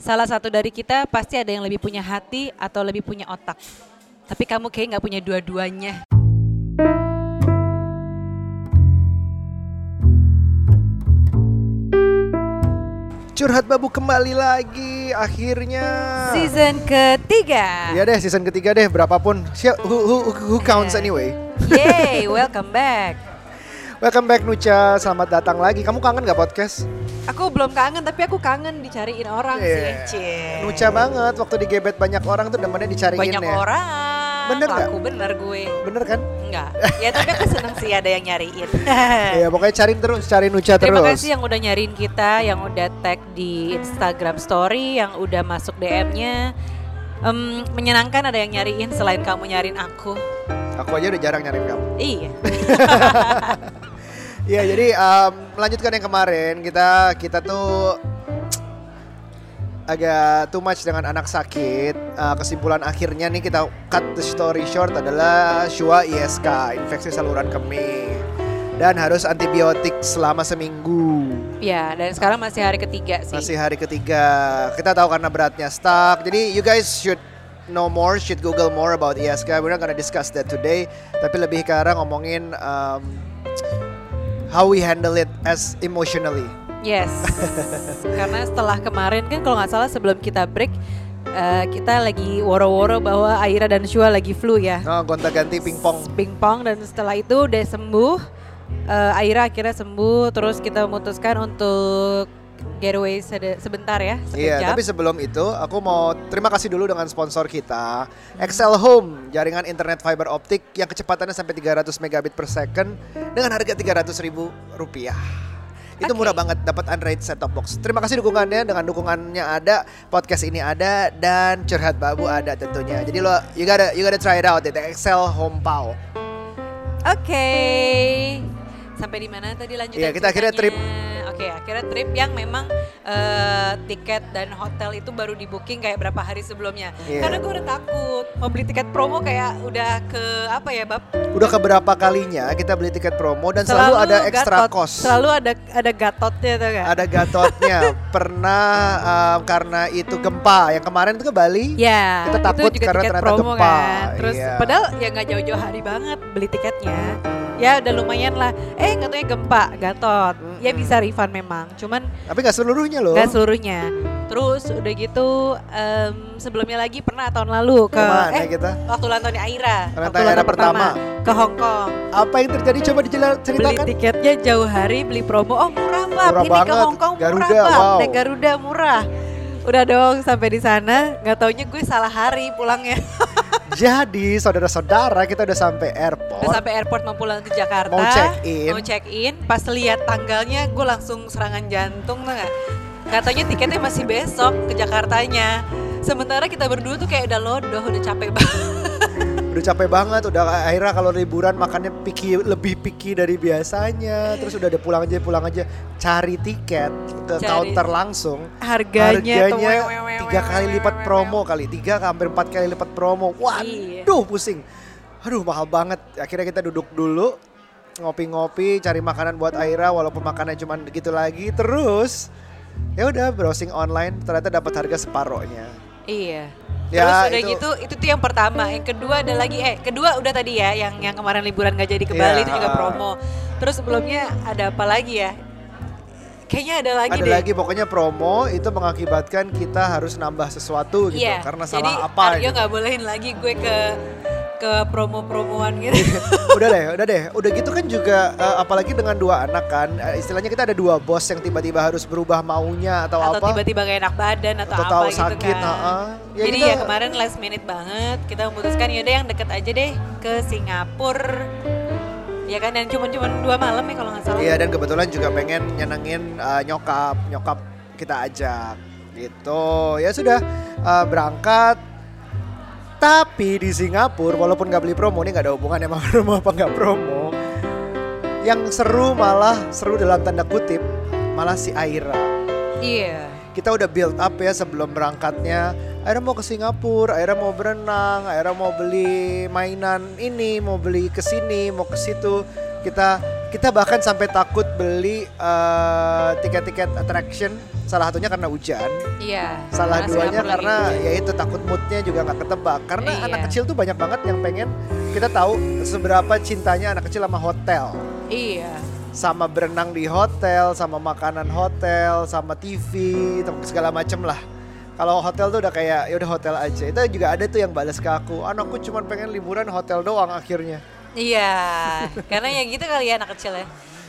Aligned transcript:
salah 0.00 0.24
satu 0.24 0.48
dari 0.48 0.72
kita 0.72 1.04
pasti 1.06 1.36
ada 1.36 1.52
yang 1.52 1.62
lebih 1.62 1.76
punya 1.76 2.00
hati 2.00 2.48
atau 2.56 2.80
lebih 2.80 3.04
punya 3.04 3.28
otak. 3.28 3.60
Tapi 4.24 4.44
kamu 4.48 4.72
kayak 4.72 4.96
nggak 4.96 5.04
punya 5.04 5.20
dua-duanya. 5.20 5.94
Curhat 13.36 13.64
Babu 13.64 13.88
kembali 13.88 14.36
lagi 14.36 15.16
akhirnya. 15.16 15.84
Season 16.36 16.76
ketiga. 16.84 17.96
Ya 17.96 18.04
deh 18.04 18.20
season 18.20 18.44
ketiga 18.44 18.76
deh 18.76 18.84
berapapun. 18.88 19.44
Siap 19.56 19.80
who, 19.80 19.96
who, 19.96 20.16
who 20.28 20.56
counts 20.60 20.92
Yeah. 20.92 21.00
anyway. 21.00 21.28
Yay, 21.72 22.28
welcome 22.28 22.68
back. 22.68 23.29
Welcome 24.00 24.24
back 24.26 24.42
Nucha, 24.42 24.96
selamat 24.96 25.28
datang 25.30 25.60
lagi. 25.60 25.84
Kamu 25.84 26.00
kangen 26.00 26.24
gak 26.24 26.38
podcast? 26.38 26.88
Aku 27.28 27.52
belum 27.52 27.68
kangen 27.70 28.00
tapi 28.00 28.24
aku 28.24 28.40
kangen 28.40 28.80
dicariin 28.80 29.28
orang 29.28 29.60
Yeah. 29.60 30.08
sih. 30.08 30.16
Cie. 30.16 30.64
Nucha 30.64 30.88
banget 30.88 31.36
waktu 31.36 31.56
digebet 31.60 32.00
banyak 32.00 32.24
orang 32.24 32.48
tuh 32.48 32.56
demennya 32.56 32.88
dicariin 32.88 33.20
Banyak 33.20 33.44
ya. 33.44 33.52
orang. 33.52 34.46
Bener 34.50 34.66
nggak? 34.66 34.88
Laku 34.88 34.98
bener 34.98 35.30
gue. 35.36 35.62
Bener 35.84 36.02
kan? 36.02 36.20
Enggak. 36.42 36.70
Ya 36.98 37.08
tapi 37.12 37.28
aku 37.30 37.44
seneng 37.46 37.74
sih 37.76 37.92
ada 37.92 38.08
yang 38.08 38.24
nyariin. 38.24 38.68
Iya 39.36 39.46
pokoknya 39.46 39.74
cariin 39.76 40.00
terus, 40.00 40.22
cari 40.26 40.48
Nucha 40.48 40.74
Terima 40.74 41.04
terus. 41.04 41.20
kasih 41.20 41.28
yang 41.36 41.42
udah 41.44 41.58
nyariin 41.60 41.92
kita, 41.92 42.40
yang 42.40 42.58
udah 42.58 42.88
tag 43.04 43.20
di 43.30 43.76
Instagram 43.76 44.40
Story, 44.40 44.96
yang 44.96 45.12
udah 45.14 45.44
masuk 45.44 45.76
DM-nya. 45.76 46.56
Em, 47.20 47.38
menyenangkan 47.76 48.24
ada 48.24 48.38
yang 48.40 48.48
nyariin 48.50 48.90
selain 48.90 49.20
kamu 49.20 49.44
nyariin 49.46 49.76
aku. 49.76 50.16
Aku 50.80 50.96
aja 50.96 51.12
udah 51.12 51.20
jarang 51.20 51.44
nyariin 51.44 51.66
kamu. 51.68 51.84
Iya. 52.00 52.30
Iya 54.50 54.66
jadi 54.66 54.86
um, 54.98 55.32
melanjutkan 55.54 55.94
yang 55.94 56.04
kemarin 56.10 56.54
kita 56.58 57.14
kita 57.22 57.38
tuh 57.38 58.02
agak 59.86 60.50
too 60.50 60.58
much 60.58 60.82
dengan 60.82 61.06
anak 61.06 61.30
sakit. 61.30 61.94
Uh, 62.18 62.34
kesimpulan 62.34 62.82
akhirnya 62.82 63.30
nih 63.30 63.46
kita 63.46 63.70
cut 63.86 64.02
the 64.18 64.24
story 64.26 64.66
short 64.66 64.90
adalah 64.90 65.70
Shua 65.70 66.02
ISK 66.02 66.82
infeksi 66.82 67.14
saluran 67.14 67.46
kemih 67.46 68.10
dan 68.82 68.98
harus 68.98 69.22
antibiotik 69.22 69.94
selama 70.02 70.42
seminggu. 70.42 71.30
Ya, 71.62 71.94
dan 71.94 72.10
sekarang 72.10 72.42
masih 72.42 72.66
hari 72.66 72.82
ketiga 72.82 73.22
sih. 73.22 73.38
Masih 73.38 73.54
hari 73.54 73.78
ketiga. 73.78 74.26
Kita 74.74 74.98
tahu 74.98 75.14
karena 75.14 75.30
beratnya 75.30 75.70
stuck. 75.70 76.26
Jadi 76.26 76.58
you 76.58 76.64
guys 76.66 76.90
should 76.90 77.22
know 77.70 77.86
more, 77.86 78.18
should 78.18 78.42
Google 78.42 78.74
more 78.74 78.98
about 78.98 79.14
ISK. 79.14 79.62
We're 79.62 79.70
not 79.70 79.78
gonna 79.78 79.94
discuss 79.94 80.34
that 80.34 80.50
today. 80.50 80.90
Tapi 81.22 81.38
lebih 81.38 81.62
ke 81.62 81.70
arah 81.70 81.94
ngomongin 81.94 82.50
um, 82.58 83.06
how 84.50 84.66
we 84.66 84.82
handle 84.82 85.14
it 85.14 85.30
as 85.46 85.78
emotionally. 85.80 86.46
Yes. 86.82 87.10
Karena 88.18 88.44
setelah 88.44 88.76
kemarin 88.82 89.24
kan 89.30 89.40
kalau 89.46 89.56
nggak 89.60 89.70
salah 89.70 89.88
sebelum 89.88 90.18
kita 90.18 90.48
break 90.48 90.72
eh, 91.30 91.64
kita 91.70 92.02
lagi 92.02 92.40
woro-woro 92.42 92.98
bahwa 92.98 93.36
Aira 93.38 93.70
dan 93.70 93.86
Shua 93.86 94.10
lagi 94.10 94.34
flu 94.34 94.58
ya. 94.58 94.82
Oh, 94.84 95.02
gonta-ganti 95.04 95.60
pingpong. 95.62 96.08
pingpong 96.16 96.66
dan 96.66 96.76
setelah 96.82 97.14
itu 97.16 97.46
udah 97.46 97.64
sembuh. 97.64 98.16
Eh, 98.90 99.18
Aira 99.22 99.46
akhirnya 99.50 99.74
sembuh 99.76 100.32
terus 100.34 100.58
kita 100.58 100.86
memutuskan 100.88 101.36
untuk 101.52 102.26
getaway 102.78 103.20
sebentar 103.58 104.00
ya, 104.00 104.16
Iya, 104.32 104.60
sekejap. 104.60 104.70
tapi 104.72 104.82
sebelum 104.82 105.16
itu 105.20 105.44
aku 105.44 105.76
mau 105.78 106.16
terima 106.28 106.48
kasih 106.48 106.72
dulu 106.72 106.88
dengan 106.88 107.04
sponsor 107.06 107.44
kita, 107.44 108.08
Excel 108.40 108.72
Home, 108.76 109.28
jaringan 109.30 109.68
internet 109.68 110.00
fiber 110.00 110.26
optik 110.26 110.64
yang 110.72 110.88
kecepatannya 110.88 111.32
sampai 111.32 111.52
300 111.52 112.00
megabit 112.00 112.32
per 112.32 112.48
second 112.48 112.96
dengan 113.32 113.52
harga 113.52 113.76
300 113.76 114.16
ribu 114.20 114.48
rupiah. 114.74 115.16
Itu 116.00 116.16
Oke. 116.16 116.24
murah 116.24 116.32
banget 116.32 116.56
dapat 116.64 116.88
Android 116.88 117.20
set 117.20 117.36
top 117.36 117.52
box. 117.52 117.76
Terima 117.76 118.00
kasih 118.00 118.24
dukungannya 118.24 118.64
dengan 118.64 118.80
dukungannya 118.88 119.44
ada, 119.44 119.84
podcast 120.08 120.48
ini 120.48 120.56
ada 120.56 121.12
dan 121.12 121.60
curhat 121.68 122.00
babu 122.00 122.24
ada 122.24 122.56
tentunya. 122.56 123.04
Jadi 123.04 123.20
lo 123.20 123.36
you 123.52 123.68
gotta 123.68 123.92
you 123.92 124.00
gotta 124.00 124.16
try 124.16 124.40
it 124.40 124.48
out 124.48 124.64
itu 124.64 124.80
Excel 124.80 125.28
Home 125.28 125.60
Pow. 125.60 125.92
Oke. 127.04 127.48
Sampai 128.96 129.20
di 129.20 129.28
mana 129.28 129.52
tadi 129.52 129.76
lanjutan 129.76 130.00
Iya, 130.00 130.08
kita 130.12 130.32
akhirnya 130.32 130.52
trip. 130.52 130.72
Oke, 131.40 131.48
akhirnya 131.48 131.84
trip 131.88 132.08
yang 132.12 132.36
memang 132.36 132.68
eh, 133.00 133.72
tiket 133.88 134.28
dan 134.36 134.52
hotel 134.52 134.92
itu 134.92 135.08
baru 135.08 135.32
di 135.32 135.48
booking 135.48 135.80
kayak 135.80 135.96
berapa 135.96 136.20
hari 136.20 136.44
sebelumnya. 136.44 136.92
Iya. 137.08 137.24
Karena 137.24 137.40
gue 137.40 137.50
udah 137.56 137.64
takut 137.64 138.28
mau 138.36 138.52
beli 138.52 138.68
tiket 138.68 138.92
promo 138.92 139.24
kayak 139.24 139.56
udah 139.64 140.04
ke 140.04 140.24
apa 140.52 140.68
ya, 140.68 140.84
Bab? 140.84 141.00
Udah 141.32 141.48
keberapa 141.48 141.92
kalinya 141.96 142.52
kita 142.52 142.76
beli 142.76 142.92
tiket 142.92 143.16
promo 143.16 143.56
dan 143.56 143.64
selalu, 143.64 144.04
ada 144.04 144.28
extra 144.28 144.68
gatot. 144.68 144.84
cost. 144.84 145.00
Selalu 145.00 145.28
ada 145.32 145.52
ada 145.56 145.92
gatotnya 145.96 146.52
tuh 146.60 146.70
kan? 146.76 146.84
ada 146.92 147.04
gatotnya 147.08 147.78
pernah 148.14 148.68
um, 149.00 149.40
karena 149.48 149.80
itu 149.88 150.20
gempa 150.20 150.76
yang 150.76 150.84
kemarin 150.84 151.16
itu 151.16 151.24
ke 151.24 151.32
Bali 151.32 151.66
Ya, 151.80 152.28
Kita 152.28 152.52
takut 152.52 152.68
karena 152.76 153.00
ternyata 153.00 153.20
promo 153.24 153.56
gempa, 153.56 153.64
kan. 153.64 154.04
Terus 154.20 154.36
iya. 154.36 154.60
padahal 154.60 154.84
ya 155.00 155.08
nggak 155.08 155.26
jauh-jauh 155.32 155.56
hari 155.56 155.80
banget 155.80 156.20
beli 156.36 156.52
tiketnya. 156.52 157.00
Ya 157.60 157.76
udah 157.76 157.92
lumayan 157.92 158.34
lah. 158.40 158.56
Eh 158.80 158.96
tahu 158.96 159.20
gempa, 159.20 159.76
gatot. 159.76 160.34
Ya 160.64 160.72
Mm-mm. 160.72 160.80
bisa 160.80 160.96
refund 160.96 161.28
memang. 161.30 161.68
Cuman 161.76 162.08
tapi 162.24 162.40
nggak 162.40 162.56
seluruhnya 162.56 163.04
loh 163.04 163.12
nggak 163.12 163.28
seluruhnya. 163.28 163.80
Terus 164.30 164.62
udah 164.70 164.92
gitu 164.94 165.28
em, 165.68 166.14
sebelumnya 166.38 166.78
lagi 166.78 167.02
pernah 167.02 167.28
tahun 167.28 167.50
lalu 167.50 167.90
ke 167.90 167.98
Ke 167.98 168.06
mana 168.06 168.30
eh 168.32 168.46
kita 168.48 168.70
waktu 168.88 169.04
ulang 169.04 169.20
tahunnya 169.20 169.42
Aira. 169.44 169.78
Waktu 169.92 170.16
ulang 170.16 170.34
tahun 170.38 170.48
pertama, 170.48 170.86
pertama. 170.94 171.20
ke 171.20 171.32
Hong 171.36 171.54
Kong. 171.58 171.88
apa 172.10 172.34
yang 172.40 172.50
terjadi 172.56 172.78
coba 172.90 173.00
dijelas 173.04 173.34
Beli 173.44 173.76
tiketnya 173.92 174.32
jauh 174.40 174.68
hari, 174.70 174.98
beli 175.04 175.20
promo. 175.20 175.52
Oh 175.52 175.68
murah 175.68 176.04
bab, 176.08 176.30
Murah 176.32 176.42
ini 176.42 176.48
ke 176.48 176.54
banget. 176.54 176.80
Hong 176.80 176.96
Kong 176.96 177.14
murah 177.18 177.28
Garuda, 177.28 177.58
bab, 177.60 177.76
wow. 177.76 177.98
naik 178.00 178.12
Garuda 178.14 178.52
murah. 178.56 179.02
Udah 179.60 179.82
dong 179.84 180.16
sampai 180.24 180.48
di 180.48 180.60
sana, 180.62 181.20
nggak 181.20 181.36
taunya 181.36 181.64
gue 181.68 181.82
salah 181.84 182.08
hari 182.08 182.48
pulangnya. 182.56 182.96
jadi 183.74 184.28
saudara-saudara 184.38 185.26
kita 185.26 185.46
udah 185.46 185.58
sampai 185.58 185.94
airport 185.94 186.42
Udah 186.46 186.58
sampai 186.58 186.72
airport 186.78 187.02
mau 187.06 187.14
pulang 187.14 187.42
ke 187.44 187.54
Jakarta. 187.54 187.94
Mau 187.94 188.04
check 188.10 188.42
in. 188.46 188.70
Mau 188.72 188.82
check 188.82 189.04
in. 189.10 189.34
Pas 189.46 189.62
lihat 189.68 190.02
tanggalnya 190.08 190.66
gue 190.70 190.86
langsung 190.86 191.30
serangan 191.30 191.66
jantung 191.70 192.22
tuh 192.24 192.32
nggak? 192.32 192.52
Katanya 193.10 193.42
tiketnya 193.50 193.78
masih 193.82 194.06
besok 194.06 194.54
ke 194.70 194.78
Jakartanya. 194.78 195.66
Sementara 196.00 196.46
kita 196.46 196.70
berdua 196.70 196.96
tuh 196.96 197.10
kayak 197.10 197.28
udah 197.28 197.40
lodoh, 197.42 197.82
udah 197.84 198.00
capek 198.00 198.30
banget. 198.36 198.79
Udah 199.50 199.64
capek 199.66 199.88
banget 199.90 200.22
udah 200.30 200.46
akhirnya 200.46 200.92
kalau 200.94 201.10
liburan 201.10 201.58
makannya 201.58 201.90
picky 202.06 202.38
lebih 202.38 202.78
picky 202.78 203.18
dari 203.18 203.34
biasanya. 203.34 204.38
Terus 204.38 204.54
udah 204.54 204.68
ada 204.70 204.78
pulang 204.78 205.02
aja 205.02 205.18
pulang 205.18 205.42
aja 205.42 205.66
cari 205.98 206.38
tiket 206.38 206.94
ke 207.26 207.34
Cari. 207.42 207.50
counter 207.50 207.86
langsung. 207.90 208.46
Harganya, 208.62 209.50
tiga 210.22 210.40
kali 210.46 210.66
lipat 210.78 211.02
promo 211.02 211.42
kali 211.42 211.66
tiga 211.66 211.98
hampir 211.98 212.30
empat 212.30 212.46
kali 212.46 212.70
lipat 212.70 212.94
promo. 212.94 213.34
Iya. 213.34 214.06
waduh 214.06 214.22
pusing. 214.22 214.62
Aduh 215.26 215.42
mahal 215.42 215.66
banget. 215.66 215.98
Akhirnya 216.14 216.46
kita 216.46 216.62
duduk 216.70 216.86
dulu 216.94 217.34
ngopi-ngopi 217.98 218.78
cari 218.78 219.02
makanan 219.02 219.34
buat 219.34 219.58
Aira 219.58 219.90
walaupun 219.90 220.22
makannya 220.22 220.54
cuma 220.62 220.78
gitu 220.78 221.10
lagi. 221.10 221.50
Terus 221.50 222.30
ya 222.94 223.10
udah 223.10 223.34
browsing 223.34 223.74
online 223.74 224.22
ternyata 224.22 224.46
dapat 224.46 224.72
harga 224.78 225.10
separohnya. 225.10 225.66
Iya. 226.06 226.46
Ya, 226.90 227.06
Terus 227.06 227.18
udah 227.22 227.38
itu- 227.38 227.50
gitu, 227.54 227.68
itu 227.80 227.94
tuh 227.94 228.08
yang 228.08 228.18
pertama. 228.18 228.66
Yang 228.66 228.84
kedua 228.90 229.22
ada 229.22 229.30
lagi, 229.32 229.58
eh 229.58 229.78
kedua 229.78 230.18
udah 230.18 230.32
tadi 230.32 230.58
ya, 230.58 230.74
yang 230.74 230.98
yang 230.98 231.14
kemarin 231.14 231.40
liburan 231.40 231.72
gak 231.72 231.86
jadi 231.88 232.02
ke 232.02 232.12
Bali 232.12 232.34
Iya, 232.36 232.42
itu 232.42 232.50
juga 232.50 232.66
ah. 232.66 232.74
promo. 232.74 233.10
Terus 233.56 233.74
sebelumnya 233.76 234.22
ada 234.42 234.68
apa 234.68 234.84
lagi 234.84 235.14
ya? 235.18 235.30
Kayaknya 236.44 236.74
ada 236.82 236.92
lagi 236.98 237.14
ada 237.14 237.22
deh. 237.22 237.30
lagi 237.30 237.52
pokoknya 237.54 237.86
promo 237.86 238.50
itu 238.50 238.66
mengakibatkan 238.68 239.54
kita 239.54 239.86
harus 239.88 240.18
nambah 240.18 240.50
sesuatu 240.50 241.06
gitu 241.08 241.22
Iya. 241.22 241.38
karena 241.40 241.62
Jadi 241.62 241.78
salah 241.86 242.10
apa 242.10 242.22
Aryo 242.26 242.42
gitu. 242.42 242.50
nggak 242.52 242.68
bolehin 242.68 243.02
lagi 243.06 243.30
gue 243.32 243.54
ke 243.54 243.76
ke 244.60 244.72
promo-promoan 244.92 245.80
gitu. 245.80 245.96
udah 246.60 246.68
deh, 246.68 246.84
udah 246.92 247.06
deh. 247.08 247.22
Udah 247.32 247.50
gitu 247.50 247.70
kan 247.72 247.84
juga 247.88 248.18
eh, 248.36 248.56
apalagi 248.60 248.92
dengan 248.92 249.16
dua 249.16 249.48
anak 249.48 249.64
kan, 249.66 249.88
eh, 249.96 250.20
istilahnya 250.20 250.52
kita 250.52 250.68
ada 250.68 250.76
dua 250.76 251.00
bos 251.00 251.24
yang 251.24 251.40
tiba-tiba 251.40 251.80
harus 251.80 252.04
berubah 252.04 252.44
maunya 252.44 253.08
atau, 253.08 253.24
atau 253.24 253.40
apa. 253.40 253.48
tiba-tiba 253.50 253.80
gak 253.82 253.98
enak 253.98 254.14
badan 254.14 254.56
atau, 254.60 254.76
Atau 254.76 254.84
apa 254.84 254.92
tahu 254.92 255.08
gitu 255.08 255.20
sakit, 255.24 255.56
kan. 255.56 255.64
ha-ha. 255.64 255.96
Ya 256.36 256.44
Jadi 256.44 256.58
kita- 256.60 256.68
ya 256.68 256.76
kemarin 256.78 257.10
last 257.16 257.36
minute 257.40 257.64
banget 257.64 258.18
kita 258.28 258.42
memutuskan 258.46 258.88
yaudah 258.92 259.14
yang 259.16 259.26
deket 259.26 259.48
aja 259.48 259.70
deh 259.72 259.90
ke 260.20 260.32
Singapura. 260.44 261.40
Ya 262.44 262.58
kan 262.58 262.74
dan 262.74 262.84
cuma-cuma 262.84 263.30
dua 263.40 263.56
malam 263.56 263.82
ya 263.82 263.94
kalau 263.96 264.10
nggak 264.12 264.24
salah. 264.26 264.38
Iya 264.38 264.54
dan 264.58 264.68
kebetulan 264.68 265.06
juga 265.08 265.28
pengen 265.32 265.62
nyenengin 265.74 266.22
eh, 266.36 266.62
nyokap, 266.64 267.16
nyokap 267.28 267.58
kita 267.96 268.28
ajak 268.28 268.74
gitu. 269.14 269.64
Ya 269.96 270.12
sudah 270.12 270.38
eh, 270.76 271.04
berangkat. 271.08 271.89
Tapi 273.00 273.56
di 273.56 273.72
Singapura 273.72 274.36
walaupun 274.36 274.68
nggak 274.68 274.84
beli 274.84 274.92
promo 274.92 275.24
ini 275.24 275.32
nggak 275.32 275.48
ada 275.48 275.56
hubungannya 275.56 275.88
sama 275.88 276.04
promo 276.12 276.32
apa 276.36 276.50
nggak 276.52 276.72
promo. 276.76 277.22
Yang 278.44 278.60
seru 278.76 279.16
malah 279.16 279.56
seru 279.72 279.96
dalam 279.96 280.20
tanda 280.20 280.44
kutip 280.44 280.84
malah 281.32 281.56
si 281.56 281.72
Aira. 281.72 282.12
Iya. 282.80 283.28
kita 283.50 283.76
udah 283.76 283.90
build 283.90 284.16
up 284.20 284.36
ya 284.36 284.52
sebelum 284.52 284.92
berangkatnya. 284.94 285.74
Akhirnya 286.06 286.22
mau 286.22 286.36
ke 286.38 286.44
Singapura, 286.44 287.18
akhirnya 287.18 287.36
mau 287.40 287.52
berenang, 287.52 288.24
akhirnya 288.24 288.54
mau 288.56 288.72
beli 288.72 289.50
mainan 289.50 290.00
ini, 290.16 290.62
mau 290.62 290.78
beli 290.78 291.10
ke 291.12 291.20
sini, 291.20 291.68
mau 291.74 291.84
ke 291.84 291.98
situ. 291.98 292.46
Kita 292.86 293.20
kita 293.50 293.74
bahkan 293.74 293.98
sampai 294.00 294.30
takut 294.30 294.64
beli 294.78 295.26
eh, 295.26 296.30
tiket-tiket 296.40 296.94
attraction 297.00 297.52
salah 297.90 298.06
satunya 298.14 298.30
karena 298.30 298.46
hujan. 298.46 298.90
Iya. 299.18 299.58
Salah 299.74 300.06
duanya 300.06 300.46
karena 300.46 300.74
hujan. 300.94 301.02
ya 301.02 301.10
itu 301.18 301.30
takut 301.34 301.58
moodnya 301.66 301.98
juga 302.06 302.22
nggak 302.22 302.38
ketebak. 302.46 302.80
Karena 302.86 303.10
Iya. 303.10 303.24
anak 303.26 303.40
kecil 303.50 303.62
tuh 303.66 303.74
banyak 303.74 303.96
banget 303.98 304.20
yang 304.30 304.38
pengen 304.38 304.68
kita 305.10 305.26
tahu 305.26 305.58
seberapa 305.82 306.34
cintanya 306.38 306.94
anak 306.94 307.10
kecil 307.10 307.26
sama 307.26 307.38
hotel. 307.42 307.84
Iya. 308.30 308.70
sama 309.10 309.50
berenang 309.50 309.90
di 309.90 310.06
hotel, 310.06 310.70
sama 310.78 311.02
makanan 311.02 311.50
hotel, 311.50 312.30
sama 312.30 312.54
TV, 312.54 312.94
segala 313.66 313.90
macem 313.90 314.22
lah. 314.22 314.38
Kalau 314.94 315.18
hotel 315.18 315.50
tuh 315.50 315.58
udah 315.58 315.72
kayak 315.74 316.06
ya 316.06 316.14
udah 316.14 316.30
hotel 316.30 316.54
aja. 316.54 316.84
Itu 316.86 317.00
juga 317.10 317.34
ada 317.34 317.42
tuh 317.50 317.58
yang 317.58 317.74
balas 317.74 317.98
ke 317.98 318.06
aku. 318.06 318.46
Anakku 318.46 318.78
cuma 318.78 319.02
pengen 319.02 319.34
liburan 319.34 319.66
hotel 319.66 320.06
doang 320.06 320.30
akhirnya. 320.30 320.78
Iya, 321.18 321.50
karena 322.30 322.54
ya 322.54 322.62
gitu 322.70 322.86
kali 322.86 323.10
ya 323.10 323.18
anak 323.18 323.34
kecil 323.34 323.58
ya. 323.58 323.66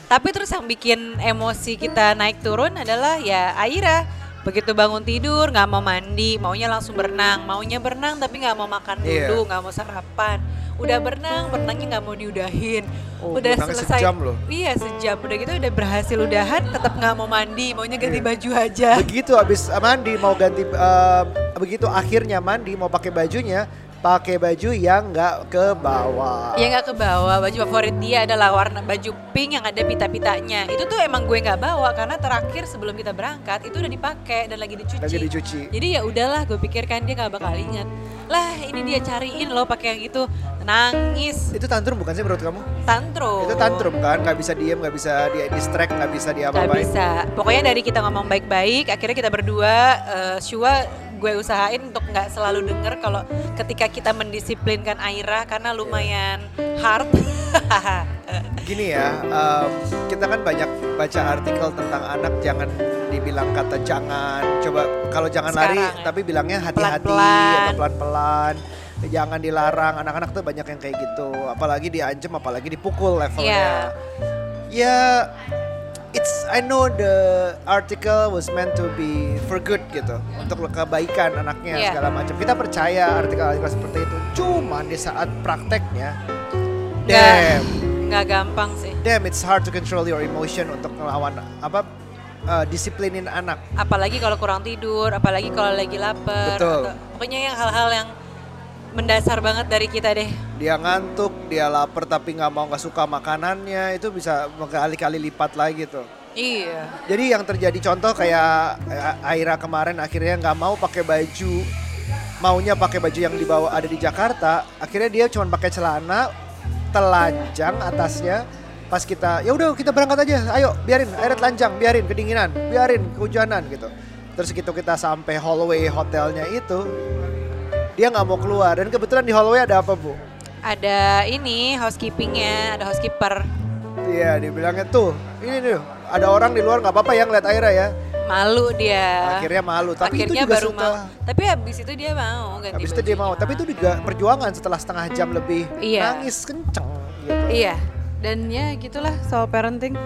Tapi 0.08 0.28
terus 0.30 0.50
yang 0.52 0.64
bikin 0.66 1.16
emosi 1.18 1.80
kita 1.80 2.12
naik 2.12 2.42
turun 2.44 2.74
adalah 2.76 3.16
ya 3.18 3.56
Aira. 3.56 4.04
Begitu 4.42 4.74
bangun 4.74 5.06
tidur 5.06 5.54
nggak 5.54 5.68
mau 5.70 5.78
mandi, 5.78 6.34
maunya 6.34 6.66
langsung 6.66 6.98
berenang. 6.98 7.46
Maunya 7.46 7.78
berenang 7.78 8.18
tapi 8.18 8.42
nggak 8.42 8.56
mau 8.58 8.66
makan 8.66 8.98
Iya. 9.06 9.30
dulu, 9.30 9.46
nggak 9.46 9.60
mau 9.62 9.70
sarapan. 9.70 10.42
Udah 10.82 10.98
berenang, 10.98 11.46
berenangnya 11.46 11.86
nggak 11.96 12.04
mau 12.04 12.14
diudahin. 12.18 12.82
Oh, 13.22 13.38
udah 13.38 13.54
selesai. 13.54 14.02
sejam 14.02 14.18
loh. 14.18 14.34
Iya 14.50 14.74
sejam. 14.74 15.14
Udah 15.22 15.36
gitu 15.38 15.50
udah 15.54 15.70
berhasil 15.70 16.18
udahan, 16.18 16.62
tetap 16.74 16.92
nggak 16.98 17.14
mau 17.14 17.30
mandi, 17.30 17.70
maunya 17.70 17.94
ganti 17.94 18.18
baju 18.18 18.50
aja. 18.50 18.98
Begitu 18.98 19.32
abis 19.38 19.70
mandi 19.78 20.12
mau 20.18 20.34
ganti 20.34 20.66
eh, 20.66 21.22
begitu 21.54 21.86
akhirnya 21.86 22.42
mandi 22.42 22.74
mau 22.74 22.90
pakai 22.90 23.14
bajunya, 23.14 23.70
pakai 24.02 24.34
baju 24.34 24.74
yang 24.74 25.14
nggak 25.14 25.46
ke 25.46 25.78
bawah. 25.78 26.58
Ya 26.58 26.66
nggak 26.74 26.90
ke 26.90 26.94
bawah, 26.98 27.38
baju 27.38 27.56
favorit 27.62 27.94
dia 28.02 28.26
adalah 28.26 28.50
warna 28.50 28.82
baju 28.82 29.14
pink 29.30 29.54
yang 29.54 29.64
ada 29.64 29.78
pita-pitanya. 29.78 30.66
Itu 30.66 30.90
tuh 30.90 30.98
emang 30.98 31.30
gue 31.30 31.38
nggak 31.38 31.62
bawa 31.62 31.94
karena 31.94 32.18
terakhir 32.18 32.66
sebelum 32.66 32.98
kita 32.98 33.14
berangkat 33.14 33.62
itu 33.62 33.78
udah 33.78 33.86
dipakai 33.88 34.50
dan 34.50 34.58
lagi 34.58 34.74
dicuci. 34.74 34.98
Lagi 34.98 35.18
dicuci. 35.22 35.60
Jadi 35.70 35.86
ya 35.94 36.02
udahlah, 36.02 36.42
gue 36.50 36.58
pikirkan 36.58 37.06
dia 37.06 37.14
nggak 37.14 37.30
bakal 37.30 37.54
ingat. 37.54 37.86
Lah 38.26 38.58
ini 38.58 38.82
dia 38.82 38.98
cariin 38.98 39.54
loh 39.54 39.70
pakai 39.70 39.94
yang 39.94 40.02
itu, 40.10 40.22
nangis, 40.66 41.54
Itu 41.54 41.70
tantrum 41.70 42.02
bukan 42.02 42.12
sih 42.16 42.22
menurut 42.26 42.42
kamu? 42.42 42.60
tantrum. 42.82 43.46
Itu 43.46 43.54
tantrum 43.54 43.94
kan, 44.02 44.18
nggak 44.26 44.34
bisa 44.34 44.52
diem, 44.58 44.78
nggak 44.82 44.94
bisa 44.98 45.12
dia 45.30 45.46
distract, 45.46 45.94
nggak 45.94 46.10
bisa 46.10 46.28
dia 46.34 46.50
Gak 46.50 46.66
bisa. 46.74 47.08
Pokoknya 47.38 47.70
dari 47.70 47.86
kita 47.86 48.02
ngomong 48.02 48.26
baik-baik, 48.26 48.90
akhirnya 48.90 49.14
kita 49.14 49.30
berdua, 49.30 49.74
eh, 50.02 50.36
Shua 50.42 50.82
gue 51.22 51.38
usahain 51.38 51.78
untuk 51.78 52.02
nggak 52.10 52.34
selalu 52.34 52.66
denger 52.66 52.98
kalau 52.98 53.22
ketika 53.54 53.86
kita 53.86 54.10
mendisiplinkan 54.10 54.98
Aira 54.98 55.46
karena 55.46 55.70
lumayan 55.70 56.42
hard. 56.82 57.06
Gini 58.66 58.90
ya, 58.90 59.22
em, 59.22 59.70
kita 60.10 60.24
kan 60.26 60.40
banyak 60.42 60.70
baca 60.98 61.20
artikel 61.38 61.68
tentang 61.78 62.02
anak 62.02 62.32
jangan 62.42 62.66
dibilang 63.06 63.54
kata 63.54 63.78
jangan. 63.86 64.42
Coba 64.64 64.82
kalau 65.14 65.28
jangan 65.30 65.52
lari, 65.54 65.78
Sekarang 65.78 66.00
ya. 66.00 66.04
tapi 66.06 66.20
bilangnya 66.26 66.58
hati-hati 66.58 67.06
Pelan-pelan. 67.06 67.54
atau 67.54 67.74
pelan-pelan. 67.78 68.54
Jangan 69.02 69.38
dilarang. 69.42 69.94
Anak-anak 69.98 70.30
tuh 70.30 70.42
banyak 70.46 70.66
yang 70.66 70.80
kayak 70.80 70.96
gitu. 70.96 71.28
Apalagi 71.50 71.90
diancam, 71.90 72.32
apalagi 72.38 72.68
dipukul 72.70 73.18
levelnya. 73.18 73.90
Ya, 74.72 75.28
it's 76.12 76.44
I 76.48 76.60
know 76.60 76.86
the 76.86 77.14
article 77.64 78.30
was 78.30 78.48
meant 78.50 78.76
to 78.76 78.88
be 78.94 79.36
for 79.48 79.56
good 79.56 79.80
gitu, 79.90 80.20
untuk 80.36 80.68
kebaikan 80.68 81.36
anaknya 81.36 81.74
Iya. 81.78 81.88
segala 81.90 82.08
macam. 82.10 82.34
Kita 82.36 82.52
percaya 82.52 83.04
artikel-artikel 83.18 83.70
seperti 83.70 83.98
itu. 84.02 84.16
Cuman 84.34 84.86
di 84.86 84.96
saat 84.96 85.28
prakteknya, 85.40 86.16
damn 87.04 87.64
nggak 88.08 88.24
gampang 88.28 88.70
sih. 88.76 88.92
damn 89.00 89.24
it's 89.24 89.40
hard 89.40 89.64
to 89.64 89.72
control 89.72 90.04
your 90.04 90.20
emotion 90.20 90.68
untuk 90.68 90.92
ngelawan 90.92 91.32
apa 91.64 91.80
uh, 92.44 92.64
disiplinin 92.68 93.24
anak 93.24 93.56
apalagi 93.72 94.20
kalau 94.20 94.36
kurang 94.36 94.60
tidur, 94.60 95.08
apalagi 95.08 95.48
kalau 95.48 95.72
lagi 95.72 95.96
lapar. 95.96 96.60
Betul. 96.60 96.92
atau- 96.92 96.96
pokoknya 97.16 97.38
yang 97.48 97.56
hal-hal 97.56 97.88
yang 97.90 98.08
mendasar 98.92 99.40
banget 99.40 99.66
dari 99.72 99.88
kita 99.88 100.12
deh. 100.12 100.28
dia 100.60 100.76
ngantuk 100.76 101.32
dia 101.48 101.66
lapar 101.66 102.04
tapi 102.04 102.36
nggak 102.36 102.52
mau 102.52 102.68
nggak 102.68 102.82
suka 102.82 103.08
makanannya 103.08 103.96
itu 103.96 104.12
bisa 104.12 104.46
berkali-kali 104.56 105.18
lipat 105.18 105.56
lagi 105.56 105.88
tuh 105.88 106.04
Iya. 106.32 106.88
jadi 107.12 107.36
yang 107.36 107.44
terjadi 107.44 107.76
contoh 107.92 108.16
kayak 108.16 108.80
eh, 108.88 109.28
Aira 109.36 109.60
kemarin 109.60 110.00
akhirnya 110.00 110.40
nggak 110.40 110.56
mau 110.56 110.76
pakai 110.80 111.04
baju 111.04 111.52
maunya 112.40 112.72
pakai 112.72 112.98
baju 113.04 113.18
yang 113.20 113.36
dibawa 113.36 113.68
ada 113.68 113.84
di 113.84 114.00
Jakarta 114.00 114.64
akhirnya 114.80 115.08
dia 115.12 115.24
cuma 115.28 115.44
pakai 115.52 115.68
celana 115.68 116.32
telanjang 116.88 117.76
atasnya 117.80 118.48
pas 118.88 119.04
kita 119.04 119.40
ya 119.44 119.52
udah 119.56 119.72
kita 119.72 119.88
berangkat 119.88 120.24
aja 120.28 120.56
ayo 120.56 120.76
biarin 120.84 121.08
air 121.16 121.32
telanjang 121.32 121.72
biarin 121.80 122.04
kedinginan 122.04 122.48
biarin 122.68 123.00
kehujanan 123.16 123.64
gitu 123.72 123.88
terus 124.36 124.52
gitu 124.52 124.72
kita 124.72 124.96
sampai 124.96 125.36
hallway 125.36 125.88
hotelnya 125.88 126.44
itu 126.48 126.84
dia 127.92 128.06
nggak 128.08 128.24
mau 128.24 128.36
keluar 128.36 128.74
dan 128.74 128.88
kebetulan 128.88 129.22
di 129.22 129.30
hallway 129.30 129.60
ada 129.60 129.78
apa 129.78 129.92
bu 129.92 130.16
Ada 130.60 131.26
ini 131.26 131.74
housekeepingnya, 131.74 132.78
ada 132.78 132.86
housekeeper. 132.86 133.42
Iya 134.04 134.38
dia 134.38 134.50
bilangnya 134.50 134.86
tuh 134.86 135.10
ini 135.38 135.58
tuh 135.60 135.82
ada 136.06 136.26
orang 136.28 136.52
di 136.52 136.60
luar 136.60 136.78
nggak 136.78 136.90
apa-apa 136.90 137.12
ya 137.12 137.22
ngeliat 137.24 137.44
Aira 137.44 137.70
ya 137.70 137.88
Malu 138.24 138.70
dia. 138.72 139.36
akhirnya 139.36 139.60
malu 139.60 139.92
tapi 139.92 140.16
Akhirnya 140.16 140.32
itu 140.32 140.44
juga 140.46 140.54
baru 140.54 140.70
setelah 140.70 141.02
mau. 141.02 141.26
Tapi 141.26 141.42
habis 141.44 141.76
itu 141.76 141.92
dia 141.92 142.12
mau 142.14 142.46
ganti 142.56 142.74
habis 142.74 142.90
itu 142.90 143.02
dia 143.02 143.16
mau 143.16 143.32
tapi 143.34 143.50
itu 143.52 143.64
juga 143.68 143.90
perjuangan 144.00 144.50
setelah 144.50 144.78
setengah 144.78 145.06
jam 145.10 145.28
lebih 145.30 145.66
Iya. 145.76 146.00
nangis 146.14 146.36
kenceng 146.40 146.86
gitu 147.20 147.46
Iya. 147.52 147.74
Dan 148.18 148.46
ya 148.48 148.72
gitulah 148.74 149.12
soal 149.24 149.46
parenting. 149.46 149.98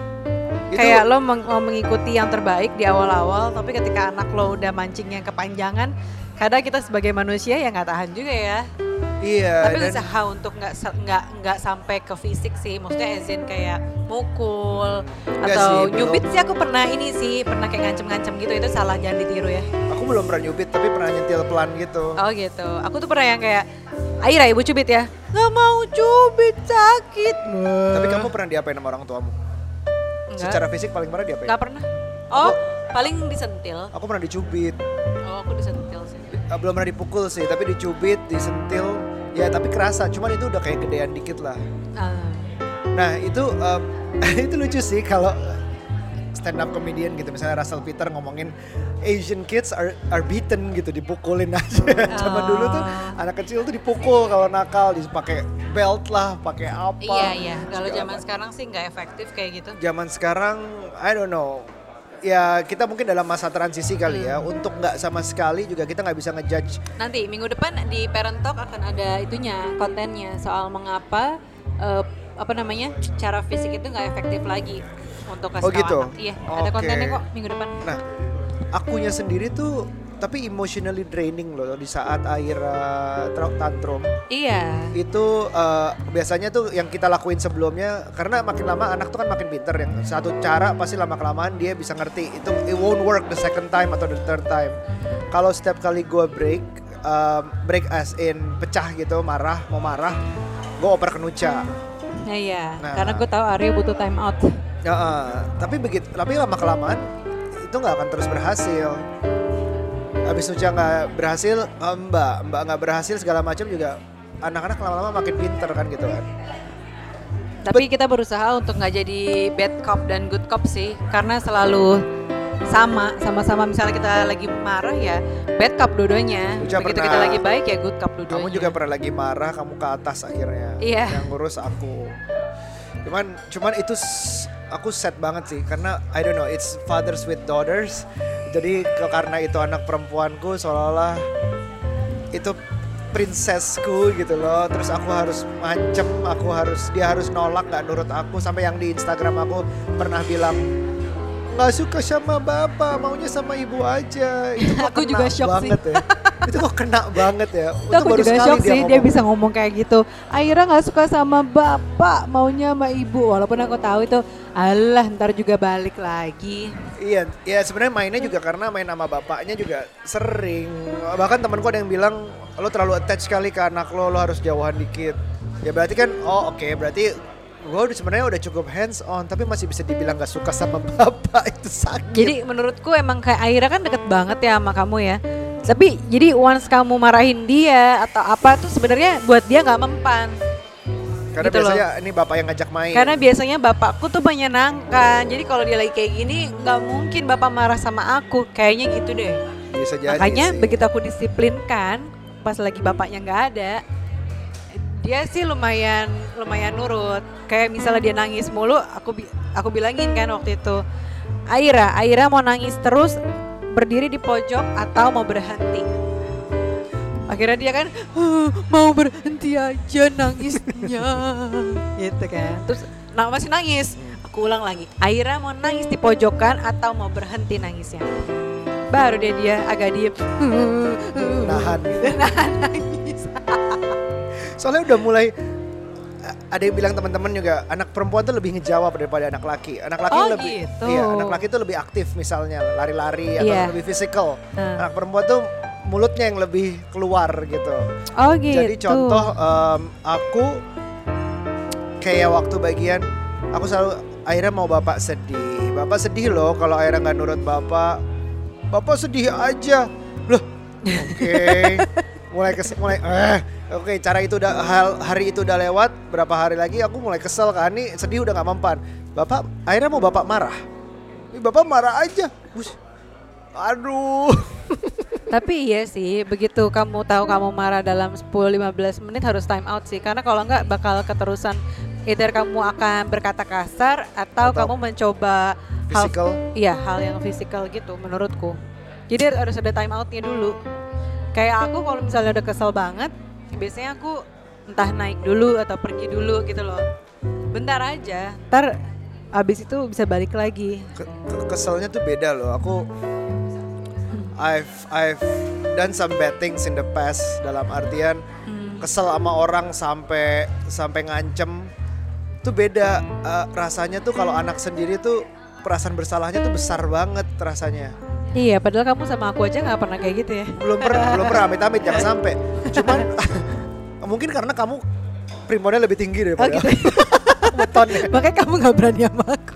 Itu- 0.67 0.75
Kayak 0.75 1.05
lo 1.05 1.21
meng- 1.21 1.45
mau 1.45 1.61
mengikuti 1.61 2.11
yang 2.11 2.27
terbaik 2.27 2.73
di 2.73 2.83
awal-awal, 2.83 3.53
tapi 3.53 3.71
ketika 3.71 4.09
anak 4.09 4.27
lo 4.31 4.51
udah 4.51 4.73
mancingnya 4.73 5.21
kepanjangan, 5.21 5.93
kadang 6.37 6.61
kita 6.61 6.79
sebagai 6.85 7.09
manusia 7.11 7.57
ya 7.57 7.73
nggak 7.73 7.89
tahan 7.89 8.09
juga 8.13 8.29
ya. 8.29 8.59
iya 9.25 9.65
tapi 9.65 9.81
dan 9.81 9.89
usaha 9.89 10.19
untuk 10.29 10.53
nggak 10.53 10.73
nggak 10.77 11.23
nggak 11.41 11.57
sampai 11.57 11.97
ke 12.05 12.13
fisik 12.13 12.53
sih, 12.61 12.77
maksudnya 12.77 13.17
ezin 13.17 13.41
kayak 13.49 13.81
mukul 14.05 15.01
atau 15.25 15.89
sih, 15.89 15.89
belum. 15.89 15.97
nyubit 15.97 16.23
sih 16.29 16.37
aku 16.37 16.53
pernah 16.53 16.85
ini 16.85 17.09
sih, 17.17 17.41
pernah 17.41 17.65
kayak 17.65 17.91
ngancem-ngancem 17.91 18.37
gitu 18.37 18.53
itu 18.53 18.69
salah 18.69 18.93
jangan 19.01 19.25
ditiru 19.25 19.49
ya. 19.49 19.65
aku 19.89 20.01
belum 20.05 20.23
pernah 20.29 20.41
nyubit 20.45 20.69
tapi 20.69 20.87
pernah 20.93 21.09
nyentil 21.09 21.41
pelan 21.49 21.69
gitu 21.81 22.05
Oh 22.13 22.29
gitu. 22.29 22.69
Aku 22.85 22.95
tuh 23.01 23.09
pernah 23.09 23.25
yang 23.25 23.41
kayak 23.41 23.65
Aira 24.21 24.45
ibu 24.49 24.61
cubit 24.61 24.87
ya. 24.87 25.09
Nggak 25.33 25.49
mau 25.51 25.77
cubit 25.89 26.55
sakit. 26.63 27.35
tapi 27.97 28.05
kamu 28.07 28.27
pernah 28.29 28.47
diapain 28.47 28.77
sama 28.77 28.87
orang 28.93 29.03
tuamu 29.09 29.31
Enggak. 30.29 30.53
secara 30.53 30.65
fisik 30.69 30.93
paling 30.93 31.09
parah 31.09 31.25
diapain 31.25 31.49
Nggak 31.49 31.61
pernah. 31.65 31.81
Oh, 32.29 32.53
paling 32.93 33.17
disentil. 33.27 33.89
aku 33.89 34.05
pernah 34.05 34.21
dicubit 34.21 34.77
Oh, 35.27 35.43
aku 35.43 35.51
disentil 35.53 36.01
sih. 36.03 36.19
Eh, 36.31 36.57
belum 36.57 36.71
pernah 36.71 36.87
dipukul 36.87 37.27
sih 37.27 37.43
tapi 37.43 37.67
dicubit 37.67 38.17
disentil 38.25 38.95
ya 39.31 39.47
tapi 39.47 39.67
kerasa 39.67 40.07
cuman 40.07 40.33
itu 40.33 40.47
udah 40.47 40.57
kayak 40.57 40.81
gedean 40.81 41.11
dikit 41.11 41.37
lah 41.37 41.59
Ah. 41.93 42.15
Nah 42.89 43.13
itu 43.17 43.43
em, 43.53 43.81
itu 44.45 44.55
lucu 44.55 44.79
sih 44.79 45.01
kalau 45.01 45.35
stand 46.31 46.57
up 46.57 46.69
comedian 46.69 47.13
gitu 47.13 47.29
misalnya 47.29 47.59
Russell 47.59 47.81
Peter 47.81 48.07
ngomongin 48.07 48.53
Asian 48.99 49.41
kids 49.43 49.69
are 49.69 49.91
are 50.07 50.21
beaten 50.21 50.71
gitu 50.71 50.89
dipukulin 50.89 51.51
aja. 51.59 51.83
Zaman 52.15 52.43
dulu 52.45 52.65
tuh 52.67 52.81
Oh. 52.81 53.19
anak 53.19 53.35
kecil 53.35 53.61
tuh 53.61 53.73
dipukul 53.73 54.25
kalau 54.25 54.47
nakal 54.47 54.93
dipakai 54.93 55.41
belt 55.71 56.07
lah, 56.07 56.37
pakai 56.39 56.69
apa. 56.69 57.01
Iya 57.01 57.29
iya. 57.35 57.57
Kalau 57.67 57.89
zaman 57.89 58.17
sekarang 58.17 58.49
sih 58.49 58.63
nggak 58.63 58.85
efektif 58.87 59.27
kayak 59.33 59.49
gitu. 59.57 59.69
Zaman 59.77 60.07
sekarang 60.07 60.61
I 60.95 61.11
don't 61.11 61.29
know. 61.29 61.65
Ya 62.19 62.59
kita 62.61 62.85
mungkin 62.85 63.05
dalam 63.05 63.23
masa 63.23 63.47
transisi 63.47 63.93
kali 63.93 64.25
ya 64.25 64.37
Hmm. 64.37 64.49
untuk 64.51 64.73
nggak 64.73 64.97
sama 64.97 65.21
sekali 65.21 65.63
juga 65.63 65.85
kita 65.85 66.01
nggak 66.01 66.17
bisa 66.17 66.33
ngejudge 66.33 66.81
Nanti 66.97 67.25
minggu 67.25 67.45
depan 67.47 67.77
di 67.85 68.09
Parent 68.09 68.41
Talk 68.41 68.57
akan 68.57 68.81
ada 68.83 69.21
itunya 69.21 69.53
kontennya 69.77 70.33
soal 70.37 70.67
mengapa 70.67 71.37
eh, 71.77 72.01
apa 72.33 72.51
namanya 72.53 72.89
cara 73.15 73.41
fisik 73.41 73.69
itu 73.71 73.85
nggak 73.85 74.13
efektif 74.13 74.41
lagi 74.43 74.81
untuk 75.27 75.49
kasih 75.51 75.65
Oh, 75.65 75.71
gitu? 75.71 75.97
anak. 76.03 76.13
Iya, 76.15 76.33
ada 76.39 76.61
Oke. 76.63 76.73
kontennya 76.73 77.07
kok 77.11 77.23
minggu 77.31 77.49
depan. 77.49 77.67
Nah, 77.83 77.97
akunya 78.71 79.11
sendiri 79.11 79.47
tuh 79.49 79.85
tapi 80.17 80.49
emotionally 80.49 81.05
draining 81.05 81.53
loh 81.53 81.77
di 81.77 81.85
saat 81.85 82.25
Aira 82.25 83.29
tra- 83.31 83.55
tantrum. 83.57 84.01
Iya. 84.27 84.91
Itu 84.97 85.47
eh, 85.47 85.91
biasanya 86.11 86.49
tuh 86.49 86.73
yang 86.73 86.89
kita 86.89 87.05
lakuin 87.07 87.37
sebelumnya 87.37 88.09
karena 88.17 88.41
makin 88.41 88.65
lama 88.65 88.91
anak 88.91 89.13
tuh 89.13 89.23
kan 89.23 89.29
makin 89.29 89.47
pinter 89.47 89.75
yang 89.77 89.93
satu 90.01 90.33
cara 90.41 90.73
pasti 90.73 90.97
lama 90.97 91.15
kelamaan 91.15 91.55
dia 91.55 91.77
bisa 91.77 91.93
ngerti 91.93 92.33
itu 92.33 92.51
it 92.65 92.75
won't 92.75 93.01
work 93.05 93.25
the 93.29 93.39
second 93.39 93.69
time 93.69 93.93
atau 93.93 94.09
the 94.09 94.19
third 94.25 94.43
time. 94.49 94.73
Kalau 95.29 95.53
setiap 95.53 95.77
kali 95.79 96.01
gue 96.03 96.25
break 96.25 96.63
eh, 97.05 97.41
break 97.69 97.85
as 97.93 98.17
in 98.17 98.41
pecah 98.57 98.91
gitu 98.97 99.21
marah 99.21 99.61
mau 99.69 99.79
marah 99.79 100.13
gue 100.77 100.89
oper 100.89 101.17
ke 101.17 101.19
Nucha. 101.21 101.61
Nah, 102.27 102.35
iya. 102.35 102.75
Nah. 102.83 102.93
Karena 102.97 103.11
gue 103.15 103.27
tahu 103.29 103.43
Arya 103.45 103.71
butuh 103.71 103.95
time 103.95 104.17
out. 104.19 104.37
Ya, 104.83 104.93
eh, 104.93 105.37
tapi 105.57 105.79
begitu 105.79 106.05
tapi 106.11 106.35
lama 106.35 106.57
kelamaan 106.57 106.99
itu 107.67 107.75
nggak 107.75 107.93
akan 107.99 108.07
terus 108.11 108.27
berhasil. 108.27 108.89
Habis 110.27 110.51
Nucha 110.51 110.69
nggak 110.69 111.15
berhasil, 111.15 111.57
eh, 111.63 111.95
Mbak, 111.97 112.35
Mbak 112.51 112.61
nggak 112.67 112.79
berhasil 112.83 113.15
segala 113.15 113.39
macam 113.39 113.63
juga 113.65 113.95
anak-anak 114.43 114.77
lama-lama 114.77 115.23
makin 115.23 115.35
pinter 115.39 115.69
kan 115.71 115.85
gitu 115.87 116.03
kan. 116.05 116.23
Tapi 117.63 117.87
kita 117.87 118.05
berusaha 118.07 118.59
untuk 118.59 118.75
nggak 118.75 118.93
jadi 118.93 119.21
bad 119.55 119.73
cop 119.83 120.03
dan 120.07 120.27
good 120.27 120.43
cop 120.47 120.67
sih, 120.67 120.99
karena 121.09 121.39
selalu 121.39 121.99
sama 122.67 123.15
sama-sama 123.21 123.69
misalnya 123.69 123.93
kita 123.95 124.13
lagi 124.25 124.49
marah 124.49 124.97
ya 124.97 125.21
bad 125.61 125.77
cup 125.77 125.93
dua-duanya 125.93 126.57
Uca 126.65 126.81
begitu 126.81 126.97
pernah- 126.99 127.05
kita 127.05 127.17
lagi 127.21 127.37
baik 127.37 127.63
ya 127.69 127.77
good 127.77 127.97
cup 128.01 128.11
dua-duanya 128.17 128.33
Kamu 128.33 128.47
juga 128.49 128.67
pernah 128.73 128.89
lagi 128.97 129.09
marah, 129.13 129.51
kamu 129.53 129.73
ke 129.77 129.87
atas 129.87 130.17
akhirnya. 130.25 130.69
Iya. 130.81 131.05
Yang 131.07 131.25
ngurus 131.31 131.55
aku. 131.61 131.95
Cuman 133.07 133.25
cuman 133.47 133.73
itu 133.79 133.93
aku 134.71 134.91
sad 134.91 135.15
banget 135.19 135.43
sih 135.47 135.59
karena 135.63 135.99
I 136.11 136.23
don't 136.23 136.35
know, 136.35 136.47
it's 136.47 136.75
fathers 136.85 137.23
with 137.27 137.39
daughters. 137.47 138.03
Jadi 138.55 138.87
karena 139.11 139.43
itu 139.43 139.59
anak 139.59 139.83
perempuanku 139.83 140.55
seolah-olah 140.55 141.19
itu 142.31 142.51
princessku 143.11 144.13
gitu 144.15 144.35
loh. 144.39 144.67
Terus 144.71 144.89
aku 144.91 145.09
harus 145.11 145.43
macem, 145.59 146.07
aku 146.23 146.47
harus 146.51 146.91
dia 146.91 147.11
harus 147.11 147.31
nolak 147.31 147.67
nggak 147.67 147.83
nurut 147.87 148.09
aku 148.11 148.39
sampai 148.39 148.67
yang 148.67 148.75
di 148.79 148.91
Instagram 148.91 149.39
aku 149.47 149.63
pernah 149.95 150.23
bilang 150.27 150.55
nggak 151.57 151.71
suka 151.73 151.99
sama 152.03 152.37
bapak, 152.37 153.01
maunya 153.01 153.25
sama 153.25 153.57
ibu 153.57 153.81
aja. 153.81 154.53
Itu 154.53 154.77
Aku 154.91 155.01
juga 155.07 155.25
shock 155.25 155.63
sih. 155.63 155.71
banget 155.73 155.81
ya. 155.91 155.95
itu 156.45 156.57
kok 156.61 156.73
kena 156.77 157.09
banget 157.09 157.49
ya. 157.49 157.69
Itu 157.73 157.95
aku 157.97 158.07
baru 158.13 158.21
juga 158.21 158.37
shock 158.45 158.61
sih 158.61 158.79
dia 158.85 158.99
bisa 159.01 159.19
ngomong 159.25 159.49
kayak 159.49 159.87
gitu. 159.87 160.05
Aira 160.29 160.69
nggak 160.69 160.85
suka 160.85 161.09
sama 161.09 161.41
bapak, 161.41 162.29
maunya 162.29 162.77
sama 162.77 162.93
ibu. 162.93 163.33
Walaupun 163.33 163.57
aku 163.57 163.75
tahu 163.81 164.05
itu, 164.05 164.19
alah 164.53 165.05
ntar 165.17 165.33
juga 165.33 165.57
balik 165.57 165.97
lagi. 165.97 166.69
Iya, 167.01 167.25
ya 167.41 167.59
sebenarnya 167.65 167.93
mainnya 167.93 168.21
juga 168.21 168.37
karena 168.37 168.69
main 168.69 168.85
sama 168.85 169.09
bapaknya 169.09 169.57
juga 169.57 169.89
sering. 170.05 170.69
Bahkan 171.17 171.41
temanku 171.41 171.65
ada 171.73 171.81
yang 171.81 171.89
bilang 171.89 172.29
lo 172.57 172.69
terlalu 172.69 172.97
attach 172.97 173.25
sekali 173.25 173.49
ke 173.49 173.61
anak 173.61 173.89
lo, 173.93 174.13
lo 174.13 174.21
harus 174.21 174.37
jauhan 174.37 174.77
dikit. 174.77 175.17
Ya 175.65 175.73
berarti 175.73 175.97
kan, 175.97 176.13
oh 176.21 176.53
oke 176.53 176.69
berarti 176.77 177.17
gue 177.67 177.81
udah 177.83 177.97
sebenarnya 177.97 178.25
udah 178.31 178.39
cukup 178.39 178.65
hands 178.71 179.03
on, 179.03 179.27
tapi 179.27 179.43
masih 179.43 179.67
bisa 179.67 179.83
dibilang 179.83 180.15
gak 180.15 180.29
suka 180.31 180.55
sama 180.55 180.79
bapak 180.95 181.51
itu 181.51 181.67
sakit. 181.67 182.15
Jadi 182.15 182.35
menurutku 182.47 182.95
emang 182.95 183.19
kayak 183.19 183.41
Aira 183.43 183.67
kan 183.67 183.81
deket 183.83 184.05
banget 184.07 184.37
ya 184.39 184.55
sama 184.55 184.71
kamu 184.71 184.97
ya. 185.03 185.17
Tapi 185.67 185.99
jadi 186.07 186.31
once 186.31 186.71
kamu 186.71 186.95
marahin 186.95 187.43
dia 187.43 188.07
atau 188.07 188.23
apa 188.23 188.55
tuh 188.55 188.71
sebenarnya 188.71 189.19
buat 189.27 189.43
dia 189.51 189.59
nggak 189.59 189.81
mempan. 189.83 190.31
karena 191.37 191.53
gitu 191.53 191.59
loh. 191.61 191.69
biasanya 191.69 191.87
ini 192.01 192.09
bapak 192.09 192.33
yang 192.39 192.47
ngajak 192.49 192.69
main. 192.73 192.93
Karena 192.97 193.13
biasanya 193.13 193.57
bapakku 193.61 194.05
tuh 194.09 194.23
menyenangkan. 194.25 195.21
Jadi 195.29 195.43
kalau 195.45 195.61
dia 195.61 195.77
lagi 195.77 195.93
kayak 195.93 196.11
gini 196.17 196.49
nggak 196.49 196.79
mungkin 196.81 197.21
bapak 197.29 197.49
marah 197.53 197.77
sama 197.77 198.17
aku. 198.17 198.49
Kayaknya 198.55 198.85
gitu 198.97 199.11
deh. 199.13 199.33
bisa 199.77 200.01
jadi 200.01 200.17
Makanya 200.17 200.45
sih. 200.49 200.57
begitu 200.57 200.81
aku 200.81 200.97
disiplinkan 200.97 202.01
pas 202.41 202.57
lagi 202.57 202.81
bapaknya 202.81 203.19
nggak 203.21 203.41
ada, 203.53 203.73
dia 205.05 205.19
sih 205.29 205.43
lumayan 205.43 206.09
lumayan 206.39 206.73
nurut. 206.73 207.21
Kayak 207.45 207.75
misalnya 207.75 208.01
dia 208.01 208.15
nangis 208.15 208.49
mulu, 208.49 208.79
aku 208.79 209.13
aku 209.53 209.69
bilangin 209.69 210.15
kan 210.17 210.31
waktu 210.33 210.57
itu, 210.57 210.81
Aira, 211.45 211.93
Aira 211.93 212.31
mau 212.31 212.41
nangis 212.41 212.73
terus 212.81 213.19
berdiri 213.77 214.09
di 214.09 214.17
pojok 214.17 214.65
atau 214.73 215.13
mau 215.13 215.21
berhenti. 215.21 215.85
Akhirnya 217.29 217.57
dia 217.61 217.71
kan 217.77 217.87
"Ah, 218.17 218.49
mau 218.73 218.89
berhenti 218.89 219.53
aja 219.53 220.09
nangisnya, 220.09 221.05
gitu 222.01 222.25
kan. 222.25 222.57
Terus 222.65 222.81
nah, 223.13 223.29
masih 223.29 223.53
nangis. 223.53 223.93
Aku 224.25 224.49
ulang 224.49 224.65
lagi, 224.65 224.89
Aira 224.97 225.37
mau 225.37 225.53
nangis 225.53 225.85
di 225.85 225.93
pojokan 225.93 226.57
atau 226.65 226.97
mau 226.97 227.05
berhenti 227.13 227.61
nangisnya. 227.61 228.01
Baru 228.89 229.21
dia 229.21 229.33
dia 229.37 229.55
agak 229.69 229.93
diem. 229.93 230.13
nahan 231.45 231.79
gitu. 231.85 232.07
Nahan 232.21 232.51
nangis. 232.57 233.21
Soalnya 234.57 234.89
udah 234.89 234.97
mulai 234.97 235.25
ada 236.47 236.63
yang 236.63 236.75
bilang 236.75 236.93
teman-teman 236.95 237.31
juga 237.33 237.67
anak 237.67 237.91
perempuan 237.91 238.23
tuh 238.23 238.31
lebih 238.31 238.55
ngejawab 238.55 238.95
daripada 238.95 239.27
anak 239.27 239.43
laki. 239.43 239.83
Anak 239.83 239.99
laki 239.99 240.15
Oh, 240.15 240.27
lebih 240.31 240.55
gitu. 240.63 240.85
iya, 240.87 241.03
anak 241.03 241.27
laki 241.27 241.45
tuh 241.47 241.59
lebih 241.59 241.75
aktif 241.75 242.07
misalnya 242.15 242.63
lari-lari 242.75 243.35
atau 243.35 243.51
Iya. 243.51 243.67
lebih 243.67 243.83
physical. 243.83 244.39
Nah. 244.55 244.79
Anak 244.79 244.91
perempuan 244.95 245.27
tuh 245.27 245.41
mulutnya 245.87 246.25
yang 246.25 246.39
lebih 246.39 246.79
keluar 246.89 247.27
gitu. 247.43 247.75
Oh 248.13 248.31
gitu. 248.35 248.55
Jadi 248.57 248.75
contoh 248.77 249.25
em, 249.33 249.81
aku 250.01 250.45
kayak 251.99 252.29
waktu 252.29 252.55
bagian 252.57 253.01
aku 253.51 253.65
selalu 253.65 253.91
Aira 254.23 254.47
mau 254.47 254.67
bapak 254.67 254.99
sedih. 254.99 255.39
Bapak 255.73 255.99
sedih 255.99 256.31
loh 256.31 256.55
kalau 256.55 256.75
Aira 256.75 256.95
nggak 256.97 257.15
nurut 257.15 257.39
bapak. 257.39 257.99
Bapak 258.67 258.95
sedih 258.95 259.31
aja. 259.31 259.87
Loh. 260.27 260.39
Oke. 260.83 261.75
mulai 262.31 262.51
kes 262.51 262.75
mulai 262.75 262.99
eh 262.99 263.39
oke 263.71 263.93
cara 264.03 264.19
itu 264.19 264.35
udah 264.35 264.53
hal 264.63 264.87
hari 264.99 265.31
itu 265.31 265.47
udah 265.47 265.57
lewat 265.57 265.89
berapa 266.11 266.33
hari 266.35 266.55
lagi 266.59 266.83
aku 266.83 266.99
mulai 266.99 267.19
kesel 267.19 267.55
kan 267.55 267.71
nih 267.71 267.95
sedih 267.95 268.27
udah 268.27 268.35
nggak 268.35 268.47
mempan 268.47 268.77
bapak 269.15 269.47
akhirnya 269.63 269.89
mau 269.89 270.03
bapak 270.03 270.23
marah 270.27 270.57
Ih, 271.31 271.39
bapak 271.39 271.63
marah 271.63 272.03
aja 272.03 272.27
Bus. 272.51 272.75
aduh 273.55 274.31
Tapi 275.27 275.67
iya 275.67 275.83
sih, 275.83 276.23
begitu 276.23 276.71
kamu 276.71 277.03
tahu 277.03 277.27
kamu 277.27 277.51
marah 277.51 277.83
dalam 277.83 278.15
10-15 278.15 279.03
menit 279.03 279.27
harus 279.27 279.43
time 279.43 279.67
out 279.67 279.83
sih. 279.83 279.99
Karena 279.99 280.23
kalau 280.23 280.47
enggak 280.47 280.63
bakal 280.63 281.03
keterusan 281.03 281.51
either 282.07 282.31
kamu 282.31 282.63
akan 282.63 283.11
berkata 283.11 283.43
kasar 283.43 284.07
atau, 284.15 284.55
Atau 284.55 284.63
kamu 284.63 284.79
mencoba 284.79 285.59
hal 285.91 286.07
physical 286.07 286.31
iya 286.55 286.75
hal 286.79 287.03
yang 287.03 287.19
fisikal 287.19 287.67
gitu 287.67 287.99
menurutku. 287.99 288.55
Jadi 289.11 289.35
harus 289.35 289.59
ada 289.59 289.71
time 289.75 289.91
outnya 289.91 290.23
dulu. 290.23 290.55
Kayak 291.37 291.69
aku 291.69 291.77
kalau 291.85 292.01
misalnya 292.01 292.31
udah 292.33 292.45
kesel 292.49 292.69
banget, 292.73 293.11
biasanya 293.53 293.93
aku 293.93 294.25
entah 294.65 294.89
naik 294.89 295.21
dulu 295.21 295.61
atau 295.61 295.77
pergi 295.77 296.09
dulu 296.09 296.41
gitu 296.43 296.65
loh. 296.65 296.81
Bentar 297.53 297.77
aja, 297.77 298.33
ntar 298.49 298.73
abis 299.29 299.61
itu 299.61 299.77
bisa 299.85 300.03
balik 300.03 300.33
lagi. 300.33 300.81
Ke- 300.97 301.05
ke- 301.05 301.45
keselnya 301.45 301.93
tuh 301.93 302.01
beda 302.01 302.33
loh. 302.33 302.57
Aku 302.57 302.89
I've 304.37 304.69
I've 304.89 305.21
done 305.73 305.93
some 305.93 306.09
bad 306.17 306.37
things 306.37 306.65
in 306.65 306.73
the 306.73 306.85
past 306.93 307.21
dalam 307.41 307.69
artian 307.69 308.17
Hmm. 308.45 308.77
kesel 308.77 309.05
sama 309.05 309.29
orang 309.29 309.69
sampai 309.69 310.45
sampai 310.65 311.05
ngancem 311.05 311.65
tuh 312.41 312.49
beda 312.49 313.01
Eh, 313.21 313.45
rasanya 313.53 314.01
tuh 314.01 314.13
kalau 314.13 314.33
anak 314.33 314.57
sendiri 314.57 314.97
tuh 314.97 315.21
perasaan 315.61 315.93
bersalahnya 315.93 316.39
tuh 316.39 316.49
besar 316.49 316.81
banget 316.85 317.25
rasanya. 317.37 317.93
Iya, 318.31 318.59
padahal 318.59 318.85
kamu 318.93 319.03
sama 319.07 319.31
aku 319.31 319.47
aja 319.47 319.63
nggak 319.63 319.79
pernah 319.79 319.97
kayak 319.97 320.15
gitu 320.25 320.31
ya. 320.43 320.45
Belum 320.59 320.77
pernah 320.77 321.15
belum 321.15 321.25
pernah 321.25 321.43
amit-amit 321.47 321.81
jangan 321.81 322.03
sampai. 322.13 322.33
Cuman 322.71 322.99
mungkin 324.11 324.29
karena 324.31 324.53
kamu 324.53 324.75
primonnya 325.47 325.79
lebih 325.83 325.97
tinggi 325.99 326.21
daripada 326.23 326.55
Oh, 326.55 326.61
gitu. 326.61 326.89
betonnya. 327.59 327.99
Makanya 328.11 328.35
kamu 328.43 328.53
nggak 328.61 328.75
berani 328.75 329.01
sama 329.07 329.23
aku. 329.25 329.55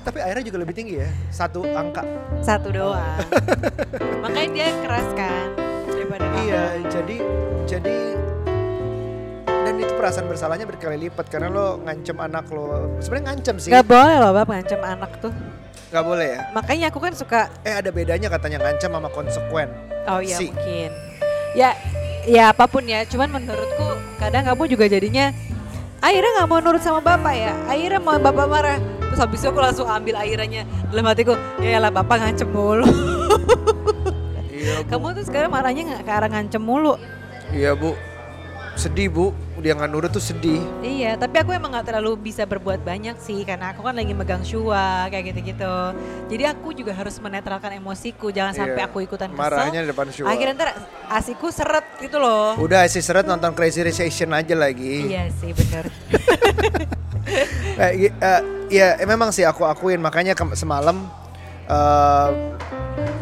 Tapi 0.00 0.18
akhirnya 0.22 0.44
juga 0.46 0.58
lebih 0.64 0.74
tinggi 0.74 0.94
ya. 1.02 1.08
Satu 1.28 1.60
angka. 1.66 2.02
Satu 2.40 2.72
doang. 2.72 3.20
Makanya 4.24 4.48
dia 4.54 4.68
keras 4.80 5.08
kan 5.12 5.46
daripada 5.86 6.24
kamu. 6.24 6.44
Iya, 6.48 6.64
jadi 6.88 7.16
jadi 7.68 7.96
itu 9.80 9.92
perasaan 9.96 10.26
bersalahnya 10.28 10.68
berkali 10.68 11.08
lipat 11.08 11.26
karena 11.32 11.48
lo 11.48 11.80
ngancem 11.82 12.16
anak 12.20 12.46
lo. 12.52 12.96
Sebenarnya 13.00 13.24
ngancem 13.32 13.54
sih. 13.56 13.70
Gak 13.72 13.86
boleh 13.88 14.16
loh 14.20 14.30
bab 14.36 14.48
ngancam 14.48 14.80
anak 14.84 15.10
tuh. 15.18 15.32
Nggak 15.90 16.04
boleh 16.06 16.26
ya. 16.30 16.40
Makanya 16.54 16.86
aku 16.94 16.98
kan 17.02 17.12
suka. 17.18 17.50
Eh 17.66 17.74
ada 17.74 17.90
bedanya 17.90 18.30
katanya 18.30 18.62
ngancem 18.62 18.90
sama 18.94 19.10
konsekuen. 19.10 19.68
Oh 20.06 20.22
iya 20.22 20.38
Si. 20.38 20.54
mungkin. 20.54 20.90
Ya, 21.58 21.74
ya 22.30 22.54
apa 22.54 22.70
pun 22.70 22.86
ya. 22.86 23.02
Cuman 23.10 23.26
menurutku 23.26 23.98
kadang 24.22 24.46
kamu 24.46 24.70
juga 24.70 24.86
jadinya. 24.86 25.34
Akhirnya 26.00 26.30
nggak 26.40 26.48
mau 26.48 26.60
nurut 26.62 26.80
sama 26.80 27.02
bapak 27.02 27.34
ya. 27.34 27.52
Akhirnya 27.66 28.00
mau 28.00 28.16
bapak 28.16 28.46
marah. 28.46 28.78
Terus 29.10 29.18
habis 29.18 29.42
itu 29.42 29.50
aku 29.50 29.58
langsung 29.58 29.90
ambil 29.90 30.14
airnya 30.22 30.62
dalam 30.94 31.04
hatiku. 31.10 31.34
Ya 31.58 31.82
lah 31.82 31.90
bapak 31.90 32.22
ngancem 32.22 32.48
mulu. 32.48 32.86
Iya, 34.60 34.84
kamu 34.92 35.16
tuh 35.16 35.24
sekarang 35.24 35.50
marahnya 35.50 35.82
nggak 35.88 36.02
ke 36.04 36.12
arah 36.12 36.28
ngancem 36.28 36.60
mulu. 36.60 36.94
Iya, 37.50 37.72
Bu. 37.74 37.96
Sedih, 38.80 39.12
Bu. 39.12 39.36
Dia 39.60 39.76
nggak 39.76 39.92
nurut 39.92 40.08
tuh 40.08 40.24
sedih. 40.24 40.64
Iya, 40.80 41.20
tapi 41.20 41.36
aku 41.36 41.52
emang 41.52 41.68
nggak 41.68 41.92
terlalu 41.92 42.16
bisa 42.32 42.48
berbuat 42.48 42.80
banyak 42.80 43.20
sih 43.20 43.44
karena 43.44 43.76
aku 43.76 43.84
kan 43.84 43.92
lagi 43.92 44.16
megang 44.16 44.40
shua 44.40 45.04
kayak 45.12 45.36
gitu-gitu. 45.36 45.76
Jadi 46.32 46.44
aku 46.48 46.72
juga 46.72 46.96
harus 46.96 47.20
menetralkan 47.20 47.76
emosiku, 47.76 48.32
jangan 48.32 48.56
sampai 48.56 48.80
Iya. 48.80 48.88
aku 48.88 49.04
ikutan 49.04 49.28
kesel. 49.28 49.44
Marahnya 49.44 49.84
di 49.84 49.88
depan 49.92 50.08
Shua. 50.08 50.32
Akhirnya 50.32 50.56
ntar 50.56 50.70
asiku 51.12 51.52
seret 51.52 51.84
gitu 52.00 52.16
loh. 52.16 52.56
Udah 52.56 52.88
si 52.88 53.04
seret 53.04 53.28
nonton 53.28 53.52
Crazy 53.52 53.84
Rich 53.84 54.00
Asian 54.00 54.32
aja 54.32 54.56
lagi. 54.56 55.12
Iya 55.12 55.28
sih 55.28 55.52
bener. 55.52 55.84
Eh, 57.78 58.10
eh, 58.10 58.40
ya 58.74 58.98
memang 59.06 59.30
sih 59.30 59.46
aku 59.46 59.62
akuin 59.62 60.02
makanya 60.02 60.34
semalam 60.58 61.06
eh, 61.70 62.28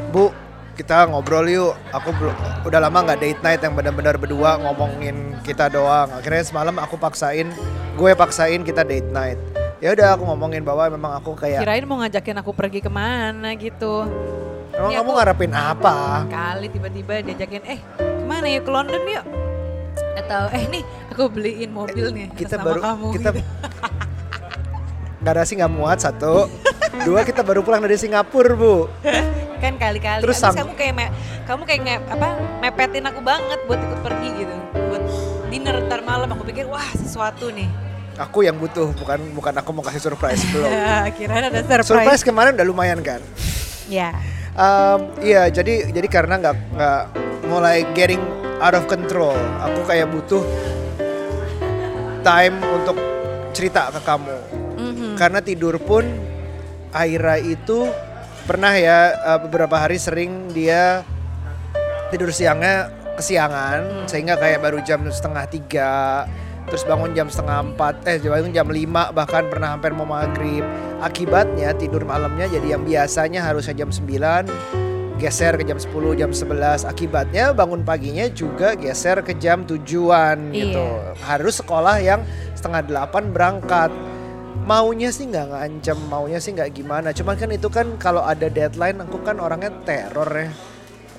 Bu 0.09 0.33
kita 0.79 1.11
ngobrol 1.11 1.43
yuk. 1.45 1.75
Aku 1.91 2.15
udah 2.63 2.79
lama 2.79 2.99
nggak 3.03 3.19
date 3.19 3.41
night 3.43 3.61
yang 3.61 3.75
benar-benar 3.75 4.15
berdua 4.15 4.55
ngomongin 4.59 5.35
kita 5.43 5.67
doang. 5.67 6.07
Akhirnya 6.15 6.41
semalam 6.41 6.79
aku 6.79 6.95
paksain, 6.95 7.51
gue 7.93 8.11
paksain 8.15 8.63
kita 8.63 8.87
date 8.87 9.11
night. 9.11 9.37
Ya 9.79 9.91
udah 9.91 10.15
aku 10.15 10.23
ngomongin 10.25 10.63
bahwa 10.63 10.87
memang 10.89 11.13
aku 11.15 11.35
kayak 11.35 11.61
Kirain 11.61 11.83
mau 11.83 11.99
ngajakin 11.99 12.39
aku 12.39 12.51
pergi 12.53 12.79
ke 12.79 12.89
mana 12.89 13.55
gitu. 13.55 14.07
emang 14.73 14.91
Iya, 14.91 15.03
kamu 15.03 15.07
aku- 15.09 15.19
ngarepin 15.19 15.53
apa? 15.53 15.97
Kali 16.25 16.67
tiba-tiba 16.69 17.13
diajakin, 17.21 17.63
eh 17.65 17.81
ke 17.99 18.25
mana 18.25 18.47
yuk 18.47 18.63
ke 18.63 18.71
London 18.71 19.03
yuk. 19.05 19.25
Atau 20.17 20.43
eh 20.51 20.67
nih 20.69 20.83
aku 21.09 21.23
beliin 21.29 21.71
mobil 21.71 22.07
nih 22.09 22.27
kita 22.33 22.55
baru 22.57 22.79
kamu. 22.81 23.09
kita 23.19 23.29
gitu. 23.39 23.43
Garasi 25.19 25.55
nggak 25.55 25.71
muat 25.71 25.99
satu. 25.99 26.47
Dua 26.99 27.23
kita 27.23 27.43
baru 27.43 27.61
pulang 27.61 27.79
dari 27.79 27.95
Singapura 27.95 28.53
bu. 28.53 28.87
kan 29.59 29.75
kali-kali 29.75 30.23
Terus 30.23 30.39
Abis 30.39 30.55
kamu 30.55 30.73
kayak 30.73 30.95
me- 30.95 31.13
kamu 31.43 31.63
kayak 31.67 31.81
nge- 31.83 32.05
apa 32.09 32.29
mepetin 32.63 33.03
aku 33.03 33.19
banget 33.19 33.59
buat 33.67 33.75
ikut 33.77 34.01
pergi 34.01 34.29
gitu 34.39 34.55
buat 34.87 35.03
dinner 35.51 35.83
ntar 35.83 36.01
malam 36.01 36.31
aku 36.31 36.47
pikir 36.47 36.63
wah 36.65 36.87
sesuatu 36.95 37.51
nih 37.51 37.67
Aku 38.19 38.43
yang 38.43 38.55
butuh 38.55 38.95
bukan 38.95 39.19
bukan 39.35 39.51
aku 39.53 39.71
mau 39.73 39.83
kasih 39.83 39.99
surprise 40.01 40.47
belum. 40.49 40.71
kira 41.19 41.43
ada 41.43 41.51
surprise, 41.51 41.87
Surprise 41.87 42.23
kemarin 42.23 42.55
udah 42.55 42.67
lumayan 42.67 43.03
kan. 43.03 43.19
ya 43.91 44.15
Um, 44.55 45.11
iya 45.19 45.47
jadi 45.49 45.87
jadi 45.89 46.07
karena 46.07 46.35
nggak 46.37 46.55
nggak 46.73 47.01
mulai 47.47 47.83
getting 47.93 48.23
out 48.59 48.75
of 48.75 48.87
control. 48.87 49.35
Aku 49.61 49.83
kayak 49.85 50.07
butuh 50.09 50.43
time 52.21 52.59
untuk 52.69 52.95
cerita 53.51 53.91
ke 53.91 54.03
kamu. 54.03 54.35
Karena 55.19 55.43
tidur 55.43 55.83
pun 55.83 56.07
Aira 56.95 57.43
itu 57.43 57.91
pernah 58.47 58.73
ya 58.79 59.13
uh, 59.27 59.39
beberapa 59.43 59.77
hari 59.77 59.99
sering 59.99 60.49
dia 60.55 61.05
tidur 62.09 62.33
siangnya 62.33 62.89
kesiangan 63.19 64.09
sehingga 64.09 64.39
kayak 64.41 64.63
baru 64.63 64.81
jam 64.81 65.05
setengah 65.11 65.45
tiga 65.51 66.25
terus 66.71 66.87
bangun 66.87 67.13
jam 67.13 67.29
setengah 67.29 67.75
empat 67.75 68.07
eh 68.09 68.23
bangun 68.23 68.55
jam 68.55 68.71
lima 68.71 69.11
bahkan 69.13 69.45
pernah 69.51 69.75
hampir 69.77 69.93
mau 69.93 70.07
maghrib. 70.09 70.63
Akibatnya 70.99 71.75
tidur 71.75 72.07
malamnya 72.07 72.47
jadi 72.51 72.79
yang 72.79 72.83
biasanya 72.83 73.43
harusnya 73.47 73.75
jam 73.85 73.91
9 73.95 75.19
geser 75.19 75.59
ke 75.59 75.67
jam 75.67 75.79
10 75.79 76.15
jam 76.15 76.31
11 76.31 76.87
akibatnya 76.87 77.51
bangun 77.51 77.83
paginya 77.83 78.31
juga 78.31 78.79
geser 78.79 79.23
ke 79.27 79.35
jam 79.39 79.67
tujuan 79.67 80.55
gitu. 80.55 80.79
Iya. 80.79 81.15
harus 81.27 81.59
sekolah 81.59 81.99
yang 81.99 82.23
setengah 82.55 82.87
delapan 82.87 83.31
berangkat 83.35 83.91
maunya 84.69 85.09
sih 85.09 85.25
nggak 85.25 85.49
ngancem 85.49 85.97
maunya 86.13 86.37
sih 86.37 86.53
nggak 86.53 86.77
gimana. 86.77 87.09
Cuman 87.17 87.41
kan 87.41 87.49
itu 87.49 87.73
kan 87.73 87.97
kalau 87.97 88.21
ada 88.21 88.53
deadline 88.53 89.01
aku 89.01 89.25
kan 89.25 89.41
orangnya 89.41 89.73
teror 89.89 90.29
ya. 90.29 90.53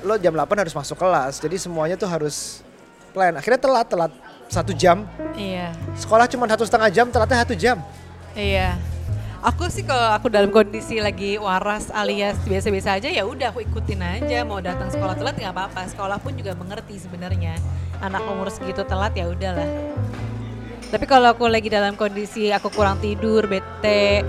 Lo 0.05 0.15
jam 0.21 0.37
8 0.37 0.45
harus 0.53 0.75
masuk 0.77 1.01
kelas 1.01 1.41
jadi 1.41 1.57
semuanya 1.57 1.97
tuh 1.97 2.05
harus 2.05 2.61
plan. 3.09 3.33
Akhirnya 3.33 3.57
telat 3.57 3.89
telat 3.89 4.13
satu 4.45 4.69
jam. 4.69 5.09
Iya. 5.33 5.73
Sekolah 5.97 6.29
cuma 6.29 6.45
satu 6.45 6.61
setengah 6.61 6.93
jam 6.93 7.09
telatnya 7.09 7.41
satu 7.41 7.57
jam. 7.57 7.81
Iya. 8.37 8.77
Aku 9.39 9.71
sih 9.71 9.87
kalau 9.87 10.13
aku 10.13 10.27
dalam 10.29 10.51
kondisi 10.51 10.99
lagi 10.99 11.39
waras 11.39 11.87
alias 11.95 12.35
biasa-biasa 12.43 12.99
aja 12.99 13.07
ya 13.09 13.25
udah 13.25 13.49
aku 13.49 13.65
ikutin 13.65 14.03
aja. 14.05 14.45
Mau 14.45 14.61
datang 14.61 14.93
sekolah 14.93 15.17
telat 15.17 15.33
nggak 15.41 15.53
apa-apa. 15.57 15.89
Sekolah 15.89 16.21
pun 16.21 16.37
juga 16.37 16.53
mengerti 16.53 17.01
sebenarnya. 17.01 17.57
Anak 17.97 18.29
umur 18.29 18.53
segitu 18.53 18.85
telat 18.85 19.17
ya 19.17 19.25
udahlah 19.25 19.67
tapi 20.89 21.05
kalau 21.05 21.29
aku 21.29 21.45
lagi 21.45 21.67
dalam 21.67 21.93
kondisi 21.93 22.49
aku 22.49 22.69
kurang 22.69 22.97
tidur 22.97 23.45
bete 23.45 24.25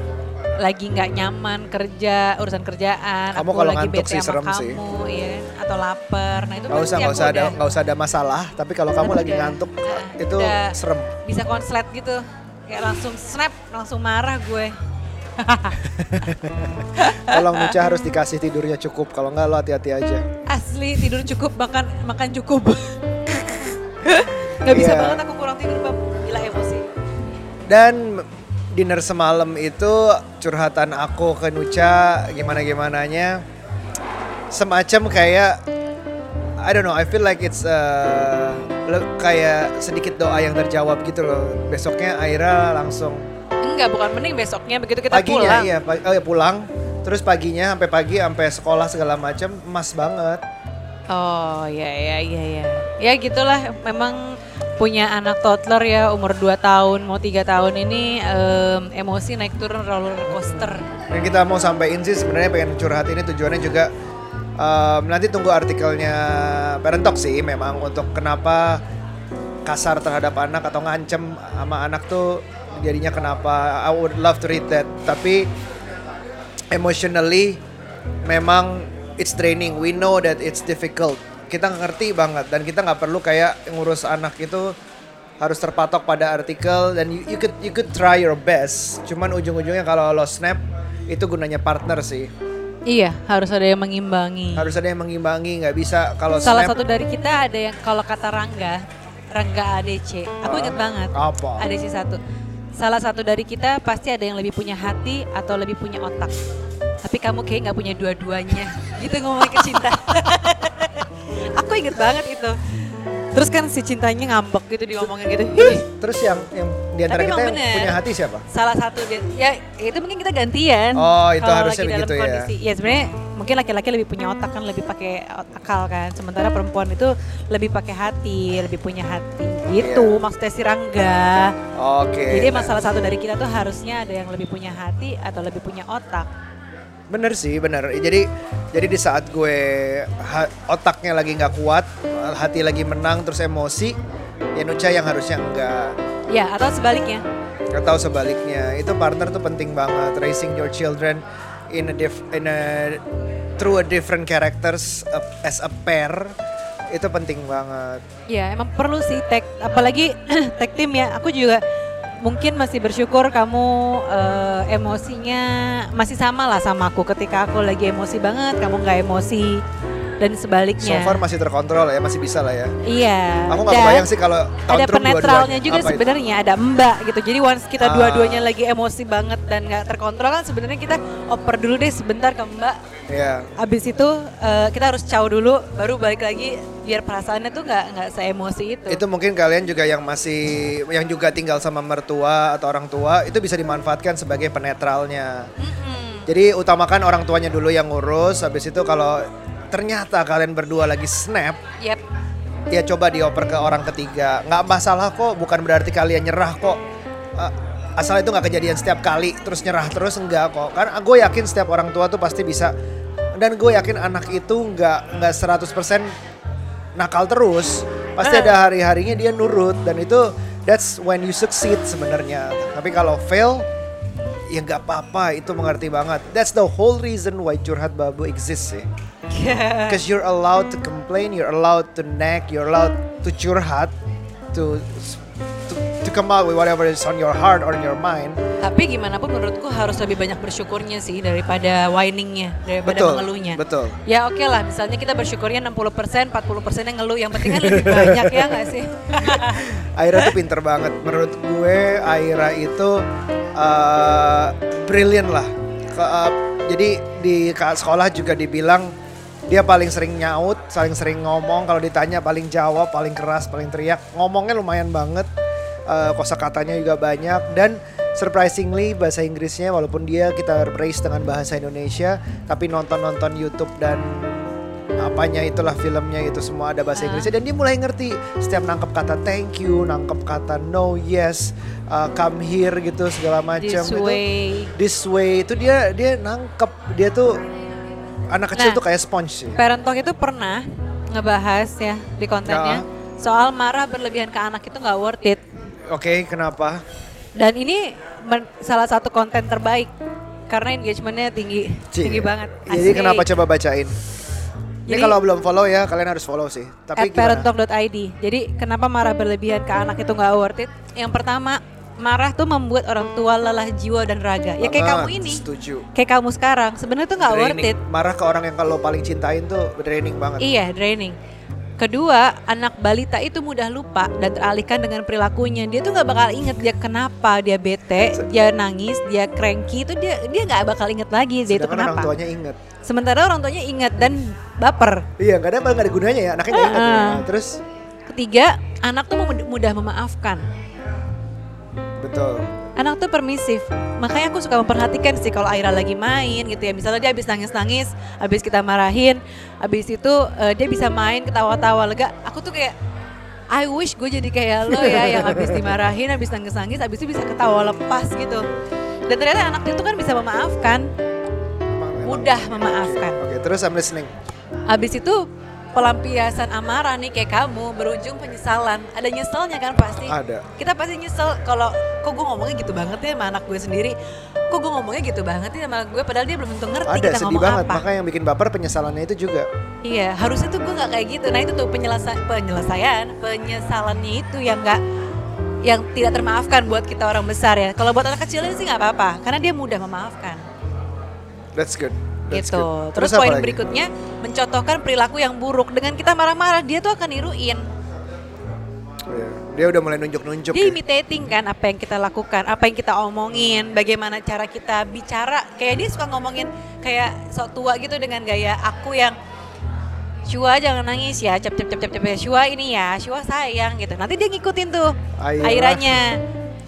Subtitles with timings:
[0.57, 4.45] lagi nggak nyaman kerja urusan kerjaan Kamu aku kalau lagi ngantuk bete sih sama serem
[4.45, 4.71] kamu sih.
[4.71, 5.41] kan?
[5.61, 6.41] atau lapar.
[6.45, 8.43] Nah itu nggak usah pasti nggak usah ada nggak usah ada masalah.
[8.53, 10.69] Tapi kalau kamu lagi udah- ngantuk Nah, itu udah.
[10.71, 11.01] serem.
[11.25, 12.17] bisa konslet gitu.
[12.67, 14.67] Kayak langsung snap langsung marah gue.
[17.27, 19.11] Tolong Nucha harus dikasih tidurnya cukup.
[19.11, 20.19] Kalau nggak lo hati-hati aja.
[20.45, 22.69] Asli tidur cukup makan makan cukup.
[24.61, 25.01] Nggak bisa Iya.
[25.01, 26.10] banget aku kurang tidur bab emosi
[27.71, 28.19] dan
[28.75, 30.11] dinner semalam itu
[30.43, 33.47] curhatan aku ke Nucha gimana gimananya
[34.51, 35.63] semacam kayak
[36.59, 38.53] I don't know I feel like it's uh,
[39.23, 41.47] kayak sedikit doa yang terjawab gitu loh.
[41.71, 43.15] Besoknya Aira langsung
[43.49, 45.63] enggak bukan mending besoknya begitu kita paginya pulang.
[45.65, 46.57] iya pa- oh ya pulang.
[47.01, 50.43] Terus paginya sampai pagi sampai sekolah segala macam emas banget.
[51.09, 52.67] Oh ya ya ya ya
[53.01, 54.37] ya gitulah memang
[54.81, 59.85] punya anak toddler ya umur 2 tahun mau tiga tahun ini em, emosi naik turun
[59.85, 60.73] roller coaster.
[61.13, 63.93] Dan kita mau sampaikan sih sebenarnya pengen curhat ini tujuannya juga
[64.57, 66.17] um, nanti tunggu artikelnya
[66.81, 68.81] Parent sih memang untuk kenapa
[69.69, 72.41] kasar terhadap anak atau ngancem sama anak tuh
[72.81, 73.85] jadinya kenapa.
[73.85, 75.45] I would love to read that tapi
[76.73, 77.61] emotionally
[78.25, 78.81] memang
[79.21, 79.77] it's draining.
[79.77, 84.39] We know that it's difficult kita ngerti banget dan kita nggak perlu kayak ngurus anak
[84.39, 84.71] itu
[85.43, 89.83] harus terpatok pada artikel dan you, you could you could try your best cuman ujung-ujungnya
[89.83, 90.57] kalau lo snap
[91.11, 92.31] itu gunanya partner sih
[92.87, 96.85] iya harus ada yang mengimbangi harus ada yang mengimbangi nggak bisa kalau Salah snap satu
[96.87, 98.85] dari kita ada yang kalau kata Rangga,
[99.31, 100.27] Rangga ADC.
[100.47, 101.09] Aku ingat banget.
[101.15, 102.17] apa ADC satu.
[102.75, 106.31] Salah satu dari kita pasti ada yang lebih punya hati atau lebih punya otak.
[107.01, 108.65] Tapi kamu kayak nggak punya dua-duanya.
[109.03, 109.91] Gitu ngomongin ke cinta.
[111.81, 112.51] Inget banget itu.
[113.31, 115.45] Terus kan si cintanya ngambek gitu diomongin gitu.
[115.55, 117.75] Ih, terus yang yang di antara Tapi kita yang bener.
[117.81, 119.01] punya hati siapa salah satu
[119.41, 120.93] ya itu mungkin kita gantian.
[120.99, 122.21] Oh, itu harusnya lagi dalam begitu ya.
[122.21, 122.73] kondisi, ya.
[122.77, 123.05] sebenarnya
[123.41, 125.25] mungkin laki-laki lebih punya otak kan, lebih pakai
[125.57, 126.13] akal kan.
[126.13, 127.09] Sementara perempuan itu
[127.49, 129.47] lebih pakai hati, lebih punya hati.
[129.73, 130.21] Gitu Iya.
[130.21, 131.55] maksudnya si Rangga.
[132.05, 132.53] oke Jadi nah.
[132.53, 135.87] emang salah satu dari kita tuh harusnya ada yang lebih punya hati atau lebih punya
[135.89, 136.50] otak.
[137.11, 137.91] Bener sih, bener.
[137.91, 138.31] Jadi
[138.71, 139.59] jadi di saat gue
[140.07, 141.83] ha- otaknya lagi nggak kuat,
[142.39, 143.91] hati lagi menang terus emosi,
[144.55, 145.91] ya Nucha yang harusnya enggak.
[146.31, 147.19] Ya atau sebaliknya.
[147.75, 150.23] Atau sebaliknya, itu partner tuh penting banget.
[150.23, 151.19] Raising your children
[151.75, 152.95] in a diff, in a
[153.59, 155.03] through a different characters
[155.43, 156.11] as a pair
[156.91, 158.03] itu penting banget.
[158.27, 160.15] Ya emang perlu sih tag, apalagi
[160.63, 161.15] tag tim ya.
[161.19, 161.59] Aku juga
[162.21, 163.67] mungkin masih bersyukur kamu
[164.09, 165.43] eh, emosinya
[165.93, 167.05] masih sama lah sama aku.
[167.05, 169.45] Ketika aku lagi emosi banget, kamu nggak emosi
[170.21, 171.01] dan So sebaliknya.
[171.01, 172.69] far masih terkontrol ya, masih bisa lah ya.
[172.85, 173.49] iya.
[173.49, 177.21] Aku nggak kebayang sih kalau ada penetralnya juga sebenarnya ada mbak gitu.
[177.25, 177.95] Jadi once kita Ah.
[177.97, 180.97] dua-duanya lagi emosi banget dan nggak terkontrol kan sebenarnya kita
[181.33, 182.77] oper dulu deh sebentar ke mbak.
[183.09, 183.43] Iya.
[183.57, 184.09] Abis itu
[184.45, 188.87] eh, kita harus caw dulu, baru balik lagi biar perasaannya tuh nggak nggak seemosi itu.
[188.93, 190.41] Itu mungkin kalian juga yang masih
[190.93, 195.49] yang juga tinggal sama mertua atau orang tua itu bisa dimanfaatkan sebagai penetralnya.
[195.57, 196.29] Mm-mm.
[196.29, 199.19] Jadi utamakan orang tuanya dulu yang ngurus, habis itu kalau
[199.71, 201.99] ternyata kalian berdua lagi snap, Yep.
[202.69, 204.43] ya coba dioper ke orang ketiga.
[204.45, 206.77] Nggak masalah kok, bukan berarti kalian nyerah kok.
[207.39, 207.53] Uh,
[207.95, 211.69] asal itu nggak kejadian setiap kali terus nyerah terus enggak kok kan gue yakin setiap
[211.75, 212.71] orang tua tuh pasti bisa
[213.35, 216.07] dan gue yakin anak itu nggak nggak 100%
[216.95, 217.83] nakal terus
[218.15, 218.43] pasti Ah.
[218.47, 220.31] ada hari-harinya dia nurut dan itu
[220.63, 223.59] that's when you succeed sebenarnya tapi kalau fail
[224.55, 228.85] ya nggak apa-apa itu mengerti banget that's the whole reason why curhat babu exists sih
[229.31, 232.93] Because you're allowed to complain, you're allowed to nag, you're allowed
[233.25, 233.89] to curhat,
[234.55, 234.77] to
[235.71, 238.35] to, to come out with whatever is on your heart or in your mind.
[238.61, 243.55] Tapi gimana pun menurutku harus lebih banyak bersyukurnya sih daripada whiningnya, daripada Betul, mengeluhnya.
[243.57, 243.87] betul.
[244.05, 247.17] Ya oke lah, misalnya kita bersyukurnya 60%, 40% yang ngeluh.
[247.17, 248.85] Yang penting kan lebih banyak ya nggak sih?
[250.01, 250.93] Aira tuh pinter banget.
[251.01, 253.01] Menurut gue Aira itu
[253.57, 254.47] uh,
[254.85, 255.47] brilliant lah.
[255.97, 256.33] Ke, uh,
[256.69, 258.93] jadi di sekolah juga dibilang
[259.51, 261.67] dia paling sering nyaut, paling sering ngomong.
[261.67, 263.99] Kalau ditanya paling jawab, paling keras, paling teriak.
[264.15, 265.27] Ngomongnya lumayan banget.
[265.91, 267.75] Uh, kosakatanya juga banyak dan
[268.15, 273.99] surprisingly bahasa Inggrisnya walaupun dia kita praise dengan bahasa Indonesia tapi nonton-nonton YouTube dan
[275.03, 277.11] apanya itulah filmnya itu semua ada bahasa Ah.
[277.11, 281.57] Inggrisnya dan dia mulai ngerti setiap nangkep kata thank you, nangkep kata no, yes,
[281.91, 283.99] uh, come here gitu segala macam This itu.
[284.05, 284.31] way.
[284.79, 287.35] This way itu dia dia nangkep dia tuh
[288.31, 288.77] anak kecil Nah.
[288.77, 289.49] tuh kayak sponge sih.
[289.53, 290.63] Parent Talk itu pernah
[291.11, 292.87] ngebahas ya di kontennya Ya.
[293.17, 295.41] soal marah berlebihan ke anak itu nggak worth it.
[295.91, 296.79] Oke, kenapa?
[297.31, 297.95] Dan ini
[298.61, 299.91] salah satu konten terbaik
[300.47, 302.07] karena engagementnya tinggi, Cie.
[302.07, 302.51] tinggi banget.
[302.65, 302.95] Jadi Asik.
[302.97, 303.87] kenapa coba bacain?
[303.87, 306.67] Ini Jadi- kalau belum follow ya kalian harus follow sih.
[306.67, 307.39] at Tapi gimana?
[307.39, 307.97] parenttalk.id.
[308.19, 310.71] Jadi kenapa marah berlebihan ke anak itu nggak worth it?
[310.95, 311.63] Yang pertama,
[312.01, 314.57] marah tuh membuat orang tua lelah jiwa dan raga.
[314.57, 315.85] Ya kayak kamu ini, Setuju.
[315.93, 316.73] kayak kamu sekarang.
[316.75, 317.77] Sebenarnya tuh nggak worth it.
[317.87, 320.41] Marah ke orang yang kalau paling cintain tuh draining banget.
[320.41, 321.13] Iya, draining.
[321.77, 325.65] Kedua, anak balita itu mudah lupa dan teralihkan dengan perilakunya.
[325.65, 330.21] Dia tuh nggak bakal inget dia kenapa dia bete, dia nangis, dia cranky itu dia
[330.29, 332.05] dia nggak bakal inget lagi dia itu Sedangkan orang kenapa.
[332.05, 332.55] tuanya inget.
[332.81, 334.13] Sementara orang tuanya ingat dan
[334.57, 335.09] baper.
[335.17, 336.77] Iya, kadang malah gak ada gunanya ya, anaknya gak inget.
[336.77, 336.85] ya.
[336.85, 337.13] Ah-ah.
[337.25, 337.47] Terus,
[338.11, 338.47] Ketiga,
[338.81, 340.37] anak tuh mud- mudah memaafkan.
[342.01, 342.41] Betul.
[342.77, 343.61] Anak tuh permisif.
[344.01, 346.73] Makanya aku suka memperhatikan sih kalau Aira lagi main gitu ya.
[346.73, 349.21] Misalnya dia habis nangis-nangis, habis kita marahin,
[349.61, 352.09] habis itu eh, dia bisa main ketawa-tawa lega.
[352.25, 352.73] Aku tuh kayak
[353.51, 357.21] I wish gue jadi kayak lo ya yang habis dimarahin, habis nangis-nangis, habis itu bisa
[357.27, 358.41] ketawa lepas gitu.
[359.11, 360.87] Dan ternyata anak itu kan bisa memaafkan,
[362.07, 363.13] mudah memaafkan.
[363.27, 364.07] Oke, terus I'm listening.
[364.71, 365.27] Habis itu
[365.71, 368.83] pelampiasan amarah nih kayak kamu berujung penyesalan.
[368.95, 370.07] Ada nyeselnya kan pasti.
[370.07, 370.43] Ada.
[370.59, 373.93] Kita pasti nyesel kalau kok gue ngomongnya gitu banget ya sama anak gue sendiri.
[374.51, 377.19] Kok gue ngomongnya gitu banget ya sama gue padahal dia belum tentu ngerti Ada kita
[377.19, 377.75] sedih ngomong banget, apa.
[377.79, 379.43] makanya yang bikin baper penyesalannya itu juga.
[379.81, 381.27] Iya, harusnya tuh gue nggak kayak gitu.
[381.31, 384.81] Nah itu tuh penyelesa penyelesaian, penyesalannya itu yang nggak
[385.61, 387.71] yang tidak termaafkan buat kita orang besar ya.
[387.77, 390.35] Kalau buat anak kecil sih nggak apa-apa, karena dia mudah memaafkan.
[391.55, 391.93] That's good.
[392.31, 392.55] Gitu.
[392.57, 392.95] good.
[392.95, 393.43] Terus, apa poin lagi?
[393.43, 393.85] berikutnya
[394.23, 395.75] mencontohkan perilaku yang buruk.
[395.75, 397.59] Dengan kita marah-marah, dia tuh akan niruin.
[399.11, 399.27] Iya,
[399.59, 400.71] Dia udah mulai nunjuk-nunjuk Dia ya.
[400.71, 405.43] imitating kan apa yang kita lakukan, apa yang kita omongin, bagaimana cara kita bicara.
[405.59, 406.47] Kayak dia suka ngomongin
[406.79, 409.13] kayak sok tua gitu dengan gaya aku yang
[410.31, 413.99] Shua jangan nangis ya, cep cep cep cep cep Shua ini ya, Shua sayang gitu.
[413.99, 415.49] Nanti dia ngikutin tuh Aira.
[415.51, 415.99] airanya.